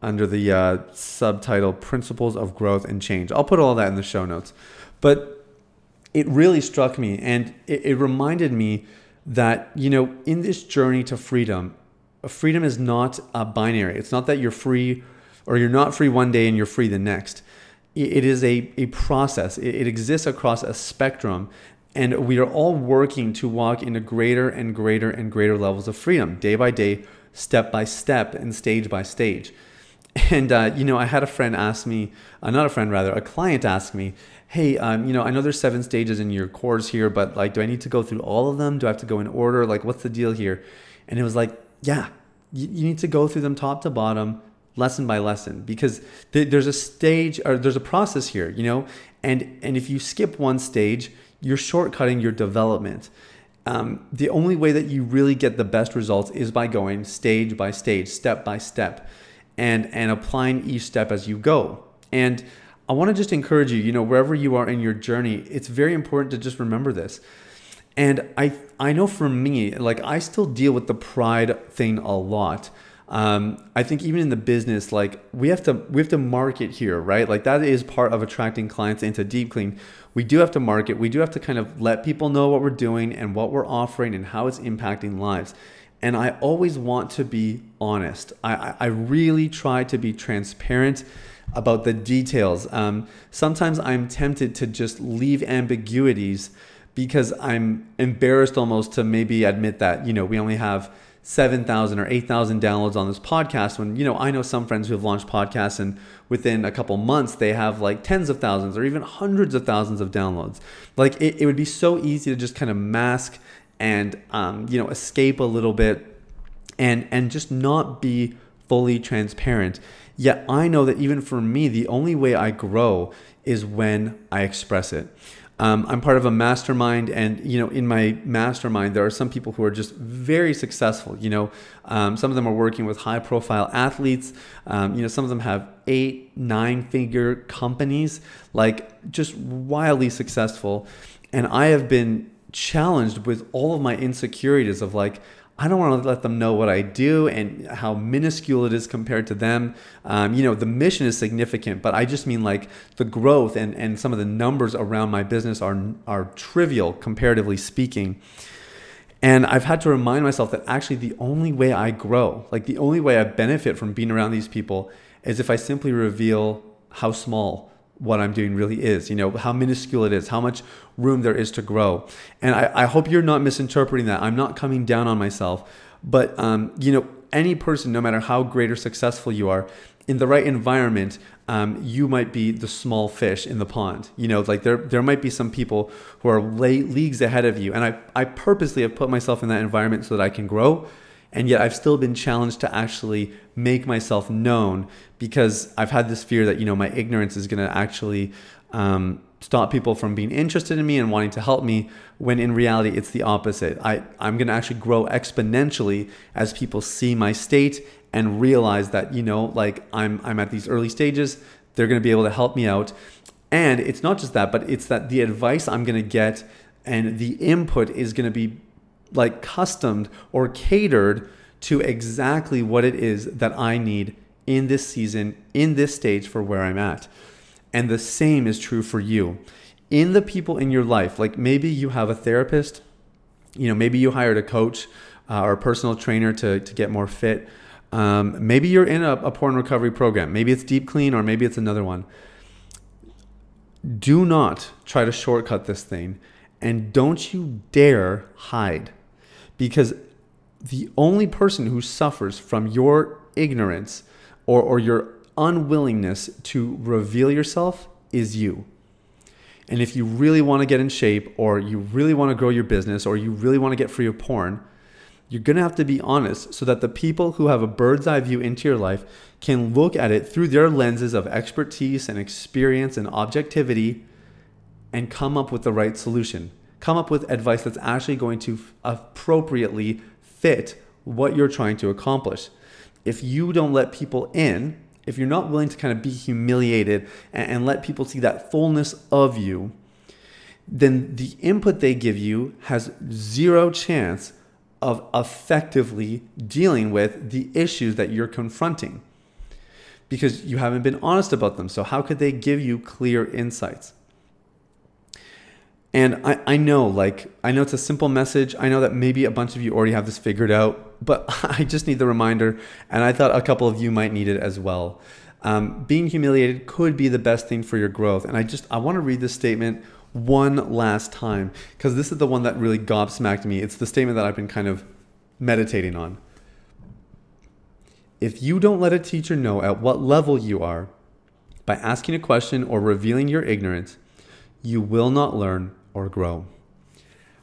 under 0.02 0.28
the 0.28 0.52
uh, 0.52 0.78
subtitle 0.94 1.74
Principles 1.74 2.36
of 2.36 2.56
Growth 2.56 2.86
and 2.86 3.02
Change. 3.02 3.32
I'll 3.32 3.44
put 3.44 3.60
all 3.60 3.76
that 3.76 3.88
in 3.88 3.96
the 3.96 4.04
show 4.04 4.26
notes. 4.26 4.54
But 5.02 5.46
it 6.14 6.28
really 6.28 6.62
struck 6.62 6.98
me 6.98 7.18
and 7.20 7.54
it, 7.68 7.86
it 7.86 7.96
reminded 7.96 8.52
me 8.52 8.86
that, 9.26 9.72
you 9.76 9.90
know, 9.90 10.16
in 10.26 10.42
this 10.42 10.64
journey 10.64 11.04
to 11.06 11.18
freedom, 11.18 11.76
freedom 12.28 12.64
is 12.64 12.78
not 12.78 13.20
a 13.34 13.46
binary. 13.46 13.98
It's 13.98 14.12
not 14.12 14.28
that 14.28 14.38
you're 14.38 14.52
free 14.52 15.04
or 15.46 15.58
you're 15.58 15.70
not 15.70 15.94
free 15.94 16.10
one 16.10 16.32
day 16.32 16.48
and 16.48 16.58
you're 16.58 16.66
free 16.66 16.88
the 16.88 17.00
next. 17.00 17.42
It 17.96 18.26
is 18.26 18.44
a, 18.44 18.72
a 18.76 18.88
process, 18.88 19.58
it, 19.58 19.86
exists 19.88 20.26
across 20.26 20.64
a 20.64 20.74
spectrum. 20.74 21.50
And 21.94 22.26
we 22.26 22.40
are 22.40 22.50
all 22.50 22.74
working 22.74 23.34
to 23.34 23.48
walk 23.48 23.84
into 23.84 24.00
greater 24.00 24.50
and 24.50 24.74
greater 24.74 25.12
and 25.12 25.32
greater 25.32 25.58
levels 25.58 25.88
of 25.88 25.96
freedom, 25.96 26.40
day 26.40 26.56
by 26.56 26.72
day, 26.72 27.04
step 27.34 27.72
by 27.72 27.84
step, 27.84 28.34
and 28.34 28.56
stage 28.56 28.90
by 28.90 29.04
stage. 29.04 29.54
And, 30.30 30.52
uh, 30.52 30.72
you 30.76 30.86
know, 30.86 30.96
I 30.96 31.06
had 31.06 31.24
a 31.24 31.28
friend 31.28 31.56
ask 31.56 31.88
me, 31.88 32.12
uh, 32.44 32.52
not 32.52 32.68
a 32.68 32.70
friend, 32.70 32.92
rather, 32.92 33.12
a 33.12 33.22
client 33.22 33.66
ask 33.66 33.96
me, 33.96 34.14
hey, 34.48 34.78
um, 34.78 35.08
you 35.08 35.14
know, 35.14 35.24
I 35.24 35.32
know 35.32 35.42
there's 35.42 35.60
seven 35.60 35.82
stages 35.82 36.20
in 36.20 36.30
your 36.30 36.48
course 36.48 36.90
here, 36.90 37.10
but 37.10 37.36
like, 37.36 37.56
do 37.56 37.62
I 37.62 37.66
need 37.66 37.82
to 37.82 37.90
go 37.90 38.04
through 38.04 38.20
all 38.20 38.52
of 38.52 38.60
them? 38.60 38.78
Do 38.78 38.86
I 38.86 38.92
have 38.92 38.98
to 38.98 39.08
go 39.08 39.20
in 39.20 39.26
order? 39.26 39.66
Like, 39.66 39.84
what's 39.84 40.04
the 40.04 40.10
deal 40.10 40.32
here? 40.32 40.64
And 41.08 41.20
it 41.20 41.24
was 41.24 41.36
like, 41.36 41.60
yeah, 41.82 42.10
you 42.52 42.68
need 42.68 43.00
to 43.00 43.08
go 43.08 43.28
through 43.28 43.42
them 43.42 43.56
top 43.56 43.82
to 43.82 43.90
bottom, 43.90 44.44
lesson 44.76 45.06
by 45.06 45.20
lesson 45.20 45.62
because 45.62 46.02
th- 46.32 46.50
there's 46.50 46.68
a 46.68 46.74
stage 46.74 47.40
or 47.46 47.58
there's 47.58 47.76
a 47.76 47.82
process 47.82 48.30
here 48.30 48.50
you 48.50 48.64
know? 48.64 48.86
And 49.22 49.60
and 49.62 49.78
if 49.78 49.90
you 49.90 50.00
skip 50.00 50.40
one 50.40 50.60
stage 50.60 51.12
you're 51.42 51.58
shortcutting 51.58 52.22
your 52.22 52.32
development. 52.32 53.10
Um, 53.66 54.06
the 54.12 54.30
only 54.30 54.56
way 54.56 54.72
that 54.72 54.86
you 54.86 55.04
really 55.04 55.36
get 55.36 55.58
the 55.58 55.64
best 55.64 55.96
results 55.96 56.32
is 56.32 56.52
by 56.52 56.68
going 56.68 57.04
stage 57.04 57.56
by 57.56 57.72
stage 57.72 58.08
step 58.08 58.44
by 58.44 58.58
step 58.58 59.10
and 59.58 59.94
and 59.94 60.10
applying 60.12 60.70
each 60.70 60.84
step 60.84 61.12
as 61.12 61.28
you 61.28 61.38
go. 61.38 61.84
And 62.12 62.44
i 62.90 62.92
want 62.92 63.08
to 63.08 63.14
just 63.14 63.32
encourage 63.32 63.72
you 63.72 63.78
you 63.78 63.94
know 63.94 64.04
wherever 64.04 64.36
you 64.36 64.58
are 64.58 64.68
in 64.68 64.82
your 64.82 64.94
journey 64.94 65.36
it's 65.50 65.70
very 65.70 65.94
important 65.94 66.30
to 66.32 66.38
just 66.38 66.60
remember 66.60 66.92
this. 66.92 67.22
And 67.96 68.30
i 68.38 68.54
i 68.80 68.92
know 68.92 69.08
for 69.08 69.30
me 69.30 69.76
like 69.76 70.02
i 70.04 70.20
still 70.20 70.46
deal 70.46 70.74
with 70.74 70.88
the 70.88 70.96
pride 70.96 71.70
thing 71.70 71.98
a 72.00 72.18
lot 72.18 72.70
um, 73.14 73.64
I 73.76 73.84
think 73.84 74.02
even 74.02 74.20
in 74.22 74.30
the 74.30 74.36
business, 74.36 74.92
like 74.92 75.24
we 75.32 75.50
have 75.50 75.62
to 75.64 75.74
we 75.74 76.02
have 76.02 76.10
to 76.10 76.18
market 76.18 76.72
here, 76.72 77.00
right? 77.00 77.30
Like 77.30 77.44
that 77.44 77.64
is 77.64 77.84
part 77.84 78.12
of 78.12 78.24
attracting 78.24 78.68
clients 78.68 79.04
into 79.04 79.24
Deep 79.24 79.52
Clean. 79.52 79.80
We 80.16 80.24
do 80.24 80.40
have 80.40 80.50
to 80.52 80.60
market. 80.60 80.98
We 80.98 81.10
do 81.10 81.20
have 81.20 81.30
to 81.32 81.40
kind 81.40 81.60
of 81.60 81.80
let 81.80 82.04
people 82.04 82.30
know 82.30 82.50
what 82.50 82.62
we're 82.62 82.72
doing 82.72 83.14
and 83.14 83.36
what 83.36 83.52
we're 83.52 83.68
offering 83.68 84.16
and 84.16 84.26
how 84.26 84.48
it's 84.48 84.58
impacting 84.58 85.20
lives. 85.20 85.54
And 86.02 86.18
I 86.18 86.32
always 86.42 86.80
want 86.80 87.12
to 87.12 87.24
be 87.24 87.62
honest. 87.80 88.34
I, 88.44 88.74
I 88.80 88.88
really 88.88 89.48
try 89.48 89.84
to 89.84 89.98
be 90.00 90.12
transparent 90.12 91.04
about 91.54 91.84
the 91.84 91.94
details. 91.94 92.68
Um, 92.74 93.08
sometimes 93.30 93.78
I'm 93.78 94.08
tempted 94.08 94.56
to 94.56 94.66
just 94.66 95.00
leave 95.00 95.44
ambiguities 95.44 96.50
because 96.96 97.32
I'm 97.40 97.88
embarrassed 98.00 98.58
almost 98.58 98.92
to 98.94 99.04
maybe 99.04 99.44
admit 99.44 99.78
that, 99.80 100.08
you 100.08 100.14
know, 100.14 100.26
we 100.26 100.40
only 100.40 100.56
have 100.56 100.92
7,000 101.26 102.00
or 102.00 102.08
8,000 102.08 102.62
downloads 102.62 102.98
on 102.98 103.08
this 103.08 103.18
podcast 103.18 103.80
when, 103.80 103.96
you 103.96 104.04
know, 104.04 104.18
I 104.18 104.30
know 104.30 104.42
some 104.42 104.68
friends 104.68 104.90
who 104.90 104.94
have 104.94 105.06
launched 105.06 105.26
podcasts 105.26 105.80
and 105.80 105.98
within 106.28 106.66
a 106.66 106.72
couple 106.72 106.98
months 106.98 107.36
they 107.36 107.54
have 107.54 107.80
like 107.80 108.04
tens 108.04 108.30
of 108.30 108.40
thousands 108.40 108.78
or 108.78 108.84
even 108.84 109.02
hundreds 109.02 109.56
of 109.56 109.66
thousands 109.66 110.02
of 110.02 110.12
downloads. 110.12 110.60
Like 110.98 111.20
it, 111.22 111.40
it 111.40 111.46
would 111.46 111.56
be 111.56 111.66
so 111.66 111.98
easy 111.98 112.30
to 112.32 112.36
just 112.36 112.56
kind 112.56 112.70
of 112.70 112.76
mask 112.76 113.40
and, 113.80 114.22
um, 114.32 114.68
you 114.70 114.78
know, 114.78 114.90
escape 114.90 115.40
a 115.40 115.46
little 115.46 115.72
bit 115.72 116.22
and, 116.78 117.08
and 117.10 117.32
just 117.32 117.50
not 117.50 118.02
be 118.02 118.36
fully 118.68 119.00
transparent. 119.00 119.80
Yet 120.18 120.44
I 120.50 120.68
know 120.68 120.84
that 120.84 120.98
even 120.98 121.22
for 121.22 121.40
me, 121.40 121.70
the 121.70 121.88
only 121.88 122.16
way 122.16 122.36
I 122.36 122.52
grow 122.52 123.14
is 123.46 123.66
when 123.66 124.20
I 124.30 124.42
express 124.42 124.92
it. 124.92 125.08
Um, 125.60 125.86
I'm 125.88 126.02
part 126.02 126.18
of 126.18 126.26
a 126.26 126.32
mastermind, 126.32 127.10
and 127.10 127.46
you 127.46 127.60
know, 127.60 127.70
in 127.70 127.88
my 127.88 128.18
mastermind, 128.26 128.96
there 128.96 129.06
are 129.06 129.12
some 129.12 129.30
people 129.30 129.52
who 129.52 129.64
are 129.64 129.72
just 129.72 129.94
very 129.96 130.54
successful. 130.54 131.16
You 131.20 131.30
know, 131.30 131.52
um, 131.86 132.18
some 132.18 132.32
of 132.32 132.36
them 132.36 132.48
are 132.48 132.54
working 132.54 132.86
with 132.86 132.98
high-profile 132.98 133.70
athletes. 133.72 134.34
Um, 134.66 134.96
you 134.96 135.04
know, 135.04 135.08
some 135.08 135.24
of 135.24 135.30
them 135.30 135.42
have 135.42 135.68
eight, 135.86 136.36
nine-figure 136.36 137.36
companies, 137.48 138.20
like 138.54 139.12
just 139.12 139.36
wildly 139.36 140.10
successful. 140.10 140.88
And 141.32 141.48
I 141.48 141.68
have 141.68 141.88
been 141.88 142.32
challenged 142.52 143.26
with 143.26 143.48
all 143.52 143.76
of 143.76 143.82
my 143.82 143.96
insecurities 143.96 144.82
of 144.82 144.94
like, 144.94 145.22
I 145.58 145.68
don't 145.68 145.80
want 145.80 146.02
to 146.02 146.08
let 146.08 146.24
them 146.24 146.40
know 146.40 146.54
what 146.54 146.68
I 146.68 146.82
do 146.82 147.28
and 147.28 147.68
how 147.68 147.94
minuscule 147.94 148.66
it 148.66 148.74
is 148.74 148.88
compared 148.88 149.28
to 149.28 149.36
them. 149.36 149.76
Um, 150.04 150.34
you 150.34 150.44
know, 150.44 150.56
the 150.56 150.66
mission 150.66 151.06
is 151.06 151.16
significant, 151.18 151.82
but 151.84 151.94
I 151.94 152.06
just 152.06 152.26
mean 152.26 152.44
like 152.44 152.70
the 152.96 153.06
growth 153.06 153.56
and, 153.56 153.76
and 153.76 154.00
some 154.00 154.12
of 154.12 154.18
the 154.18 154.26
numbers 154.26 154.74
around 154.74 155.12
my 155.12 155.22
business 155.22 155.62
are, 155.62 155.94
are 156.08 156.26
trivial, 156.36 156.94
comparatively 156.94 157.58
speaking. 157.58 158.20
And 159.22 159.46
I've 159.46 159.66
had 159.66 159.80
to 159.82 159.90
remind 159.90 160.24
myself 160.24 160.52
that 160.52 160.64
actually 160.66 160.98
the 160.98 161.16
only 161.20 161.54
way 161.54 161.72
I 161.72 161.92
grow, 161.92 162.46
like 162.52 162.66
the 162.66 162.80
only 162.80 163.00
way 163.00 163.18
I 163.20 163.24
benefit 163.24 163.78
from 163.78 163.94
being 163.94 164.10
around 164.10 164.32
these 164.32 164.48
people, 164.48 164.92
is 165.24 165.40
if 165.40 165.50
I 165.50 165.56
simply 165.56 165.92
reveal 165.92 166.64
how 166.90 167.12
small 167.12 167.72
what 168.00 168.20
I'm 168.20 168.34
doing 168.34 168.56
really 168.56 168.84
is, 168.84 169.10
you 169.10 169.16
know, 169.16 169.32
how 169.32 169.54
minuscule 169.54 170.04
it 170.04 170.14
is, 170.14 170.30
how 170.30 170.42
much 170.42 170.64
room 170.98 171.22
there 171.22 171.36
is 171.36 171.52
to 171.52 171.62
grow. 171.62 172.08
And 172.42 172.56
I, 172.56 172.72
I 172.74 172.86
hope 172.86 173.10
you're 173.10 173.22
not 173.22 173.42
misinterpreting 173.42 174.08
that. 174.08 174.22
I'm 174.22 174.36
not 174.36 174.56
coming 174.56 174.86
down 174.86 175.08
on 175.08 175.18
myself, 175.18 175.70
but, 176.04 176.38
um, 176.38 176.74
you 176.80 176.92
know, 176.92 177.08
any 177.32 177.56
person, 177.56 177.92
no 177.92 178.02
matter 178.02 178.20
how 178.20 178.44
great 178.44 178.70
or 178.70 178.76
successful 178.76 179.32
you 179.32 179.50
are, 179.50 179.68
in 180.08 180.18
the 180.18 180.28
right 180.28 180.46
environment, 180.46 181.18
um, 181.48 181.80
you 181.82 182.08
might 182.08 182.34
be 182.34 182.52
the 182.52 182.68
small 182.68 183.08
fish 183.08 183.48
in 183.48 183.58
the 183.58 183.66
pond. 183.66 184.10
You 184.18 184.28
know, 184.28 184.42
like 184.42 184.64
there, 184.64 184.78
there 184.78 185.02
might 185.02 185.22
be 185.22 185.30
some 185.30 185.50
people 185.50 185.90
who 186.20 186.30
are 186.30 186.42
leagues 186.42 187.22
ahead 187.22 187.46
of 187.46 187.58
you. 187.58 187.74
And 187.74 187.84
I, 187.86 187.98
I 188.16 188.26
purposely 188.26 188.82
have 188.82 188.96
put 188.96 189.10
myself 189.10 189.44
in 189.44 189.50
that 189.50 189.62
environment 189.62 190.06
so 190.06 190.18
that 190.18 190.24
I 190.24 190.30
can 190.30 190.46
grow 190.46 190.88
and 191.34 191.50
yet 191.50 191.60
I've 191.62 191.76
still 191.76 191.98
been 191.98 192.16
challenged 192.16 192.62
to 192.62 192.74
actually 192.74 193.34
make 193.56 193.86
myself 193.86 194.30
known 194.30 194.88
because 195.20 195.74
I've 195.78 195.92
had 195.92 196.08
this 196.08 196.24
fear 196.24 196.46
that 196.46 196.60
you 196.60 196.66
know 196.66 196.76
my 196.76 196.90
ignorance 196.90 197.36
is 197.36 197.48
going 197.48 197.66
to 197.66 197.76
actually 197.76 198.32
um, 198.72 199.22
stop 199.44 199.72
people 199.72 199.94
from 199.94 200.16
being 200.16 200.32
interested 200.32 200.80
in 200.80 200.86
me 200.86 200.98
and 200.98 201.12
wanting 201.12 201.30
to 201.32 201.42
help 201.42 201.64
me 201.64 201.90
when 202.18 202.40
in 202.40 202.54
reality 202.54 202.96
it's 202.96 203.12
the 203.12 203.22
opposite. 203.24 203.78
I, 203.84 204.04
i'm 204.20 204.38
going 204.38 204.48
to 204.48 204.54
actually 204.54 204.80
grow 204.80 205.06
exponentially 205.06 206.10
as 206.34 206.54
people 206.54 206.82
see 206.82 207.14
my 207.14 207.34
state 207.34 207.86
and 208.14 208.40
realize 208.40 208.92
that 208.92 209.14
you 209.14 209.22
know 209.22 209.46
like 209.46 209.84
i'm 209.92 210.22
i'm 210.24 210.40
at 210.40 210.50
these 210.50 210.68
early 210.68 210.90
stages. 210.90 211.38
They're 211.76 211.88
going 211.88 212.00
to 212.00 212.04
be 212.04 212.12
able 212.12 212.24
to 212.24 212.30
help 212.30 212.56
me 212.56 212.68
out. 212.68 212.94
And 213.52 213.80
it's 213.80 214.02
not 214.02 214.18
just 214.18 214.34
that 214.34 214.52
but 214.52 214.70
it's 214.70 214.86
that 214.86 215.10
the 215.10 215.22
advice 215.22 215.68
i'm 215.68 215.84
going 215.84 216.02
to 216.02 216.10
get 216.10 216.44
and 216.86 217.20
the 217.20 217.34
input 217.36 217.90
is 217.90 218.14
going 218.14 218.26
to 218.26 218.32
be 218.32 218.58
like 219.14 219.42
customed 219.42 220.10
or 220.32 220.48
catered 220.48 221.30
to 221.62 221.80
exactly 221.80 222.62
what 222.62 222.84
it 222.84 222.96
is 222.96 223.26
that 223.26 223.58
I 223.58 223.78
need 223.78 224.16
in 224.46 224.68
this 224.68 224.86
season, 224.86 225.38
in 225.54 225.76
this 225.76 225.96
stage 225.96 226.28
for 226.28 226.44
where 226.44 226.62
I'm 226.62 226.78
at. 226.78 227.08
And 227.72 227.90
the 227.90 228.00
same 228.00 228.46
is 228.48 228.60
true 228.60 228.84
for 228.84 229.00
you. 229.00 229.40
In 229.90 230.14
the 230.14 230.22
people 230.22 230.58
in 230.58 230.72
your 230.72 230.84
life, 230.84 231.20
like 231.20 231.38
maybe 231.38 231.70
you 231.70 231.90
have 231.90 232.10
a 232.10 232.16
therapist, 232.16 232.82
you 233.56 233.68
know, 233.68 233.76
maybe 233.76 233.98
you 233.98 234.12
hired 234.12 234.38
a 234.38 234.44
coach 234.44 234.88
uh, 235.30 235.42
or 235.42 235.54
a 235.54 235.58
personal 235.58 235.96
trainer 235.96 236.34
to, 236.34 236.60
to 236.60 236.74
get 236.74 236.92
more 236.92 237.08
fit. 237.08 237.48
Um, 237.92 238.46
maybe 238.46 238.68
you're 238.68 238.86
in 238.86 239.04
a, 239.04 239.14
a 239.14 239.32
porn 239.32 239.56
recovery 239.56 239.92
program. 239.92 240.34
Maybe 240.34 240.52
it's 240.52 240.64
Deep 240.64 240.88
Clean 240.88 241.14
or 241.14 241.24
maybe 241.24 241.46
it's 241.46 241.58
another 241.58 241.84
one. 241.84 242.06
Do 244.00 244.26
not 244.26 244.72
try 244.86 245.06
to 245.06 245.12
shortcut 245.12 245.66
this 245.66 245.84
thing 245.84 246.20
and 246.64 246.94
don't 246.94 247.34
you 247.34 247.62
dare 247.72 248.26
hide 248.36 248.92
because 249.58 249.94
the 250.60 250.90
only 250.98 251.28
person 251.28 251.68
who 251.68 251.82
suffers 251.82 252.40
from 252.40 252.68
your 252.68 253.20
ignorance 253.36 254.04
or, 254.46 254.62
or 254.62 254.80
your 254.80 255.14
unwillingness 255.38 256.30
to 256.44 256.78
reveal 256.82 257.32
yourself 257.32 257.88
is 258.12 258.36
you. 258.36 258.66
And 259.70 259.82
if 259.82 259.96
you 259.96 260.06
really 260.06 260.42
want 260.42 260.62
to 260.62 260.66
get 260.66 260.80
in 260.80 260.90
shape, 260.90 261.34
or 261.38 261.58
you 261.58 261.80
really 261.80 262.14
want 262.14 262.30
to 262.30 262.36
grow 262.36 262.50
your 262.50 262.64
business, 262.64 263.06
or 263.06 263.16
you 263.16 263.32
really 263.32 263.58
want 263.58 263.72
to 263.72 263.76
get 263.76 263.90
free 263.90 264.06
of 264.06 264.18
porn, 264.20 264.62
you're 265.30 265.42
going 265.42 265.56
to 265.56 265.64
have 265.64 265.76
to 265.76 265.86
be 265.86 266.02
honest 266.02 266.54
so 266.54 266.66
that 266.66 266.82
the 266.82 266.90
people 266.90 267.34
who 267.34 267.48
have 267.48 267.64
a 267.64 267.68
bird's 267.68 268.06
eye 268.06 268.20
view 268.20 268.40
into 268.40 268.68
your 268.68 268.78
life 268.78 269.04
can 269.40 269.74
look 269.74 269.96
at 269.96 270.12
it 270.12 270.28
through 270.28 270.48
their 270.50 270.70
lenses 270.70 271.14
of 271.14 271.26
expertise 271.28 272.08
and 272.08 272.20
experience 272.20 272.98
and 272.98 273.08
objectivity 273.08 274.06
and 274.92 275.10
come 275.10 275.38
up 275.38 275.52
with 275.52 275.64
the 275.64 275.74
right 275.74 275.98
solution. 275.98 276.52
Come 276.84 276.98
up 276.98 277.10
with 277.10 277.32
advice 277.32 277.64
that's 277.64 277.78
actually 277.82 278.18
going 278.18 278.40
to 278.40 278.60
uh, 278.84 278.98
appropriately 279.00 280.02
fit 280.22 280.84
what 281.06 281.34
you're 281.34 281.48
trying 281.48 281.78
to 281.78 281.88
accomplish. 281.88 282.50
If 283.06 283.24
you 283.24 283.54
don't 283.54 283.72
let 283.72 283.94
people 283.94 284.30
in, 284.34 284.78
if 285.06 285.18
you're 285.18 285.26
not 285.26 285.50
willing 285.50 285.70
to 285.70 285.78
kind 285.78 285.94
of 285.94 286.04
be 286.04 286.10
humiliated 286.10 287.08
and, 287.32 287.50
and 287.50 287.66
let 287.66 287.84
people 287.84 288.04
see 288.04 288.20
that 288.20 288.52
fullness 288.52 288.96
of 289.14 289.38
you, 289.38 289.72
then 290.68 291.16
the 291.16 291.38
input 291.40 291.80
they 291.80 291.96
give 291.96 292.18
you 292.18 292.54
has 292.64 292.92
zero 293.10 293.72
chance 293.72 294.34
of 294.82 295.08
effectively 295.14 296.22
dealing 296.36 296.92
with 296.92 297.30
the 297.30 297.50
issues 297.54 297.96
that 297.96 298.10
you're 298.10 298.28
confronting 298.28 299.02
because 300.10 300.44
you 300.44 300.58
haven't 300.58 300.82
been 300.82 301.00
honest 301.02 301.32
about 301.32 301.56
them. 301.56 301.70
So, 301.70 301.84
how 301.84 302.02
could 302.02 302.20
they 302.20 302.34
give 302.34 302.60
you 302.60 302.78
clear 302.78 303.24
insights? 303.24 303.94
And 305.94 306.26
I, 306.26 306.40
I 306.48 306.58
know, 306.58 306.88
like, 306.88 307.32
I 307.44 307.52
know 307.52 307.62
it's 307.62 307.74
a 307.74 307.78
simple 307.78 308.10
message. 308.10 308.56
I 308.58 308.68
know 308.68 308.82
that 308.82 308.94
maybe 308.94 309.26
a 309.26 309.32
bunch 309.32 309.56
of 309.56 309.62
you 309.62 309.76
already 309.76 309.92
have 309.92 310.08
this 310.08 310.18
figured 310.18 310.50
out, 310.50 310.96
but 311.06 311.26
I 311.44 311.64
just 311.64 311.86
need 311.86 312.00
the 312.00 312.08
reminder. 312.08 312.60
And 312.90 313.04
I 313.04 313.14
thought 313.14 313.36
a 313.36 313.42
couple 313.42 313.68
of 313.68 313.80
you 313.80 313.92
might 313.92 314.12
need 314.12 314.28
it 314.28 314.40
as 314.40 314.60
well. 314.60 315.00
Um, 315.44 315.84
being 315.84 316.08
humiliated 316.08 316.66
could 316.66 316.98
be 316.98 317.10
the 317.10 317.20
best 317.20 317.48
thing 317.48 317.62
for 317.62 317.78
your 317.78 317.90
growth. 317.90 318.26
And 318.26 318.36
I 318.36 318.44
just, 318.44 318.66
I 318.72 318.78
want 318.78 318.96
to 318.96 319.02
read 319.02 319.20
this 319.20 319.34
statement 319.34 319.84
one 320.14 320.72
last 320.72 321.12
time 321.12 321.52
because 321.78 321.96
this 321.96 322.12
is 322.12 322.18
the 322.18 322.28
one 322.28 322.44
that 322.44 322.58
really 322.58 322.80
gobsmacked 322.80 323.46
me. 323.46 323.60
It's 323.60 323.76
the 323.76 323.86
statement 323.86 324.16
that 324.16 324.26
I've 324.26 324.36
been 324.36 324.48
kind 324.48 324.68
of 324.68 324.84
meditating 325.40 325.96
on. 325.96 326.18
If 328.20 328.42
you 328.42 328.60
don't 328.60 328.80
let 328.80 328.94
a 328.94 329.00
teacher 329.00 329.36
know 329.36 329.62
at 329.62 329.82
what 329.82 330.02
level 330.02 330.40
you 330.40 330.64
are 330.64 330.88
by 331.66 331.76
asking 331.76 332.16
a 332.16 332.20
question 332.20 332.64
or 332.64 332.80
revealing 332.80 333.28
your 333.28 333.44
ignorance, 333.44 333.98
you 334.62 334.80
will 334.80 335.10
not 335.10 335.36
learn 335.36 335.76
or 335.94 336.10
grow. 336.10 336.46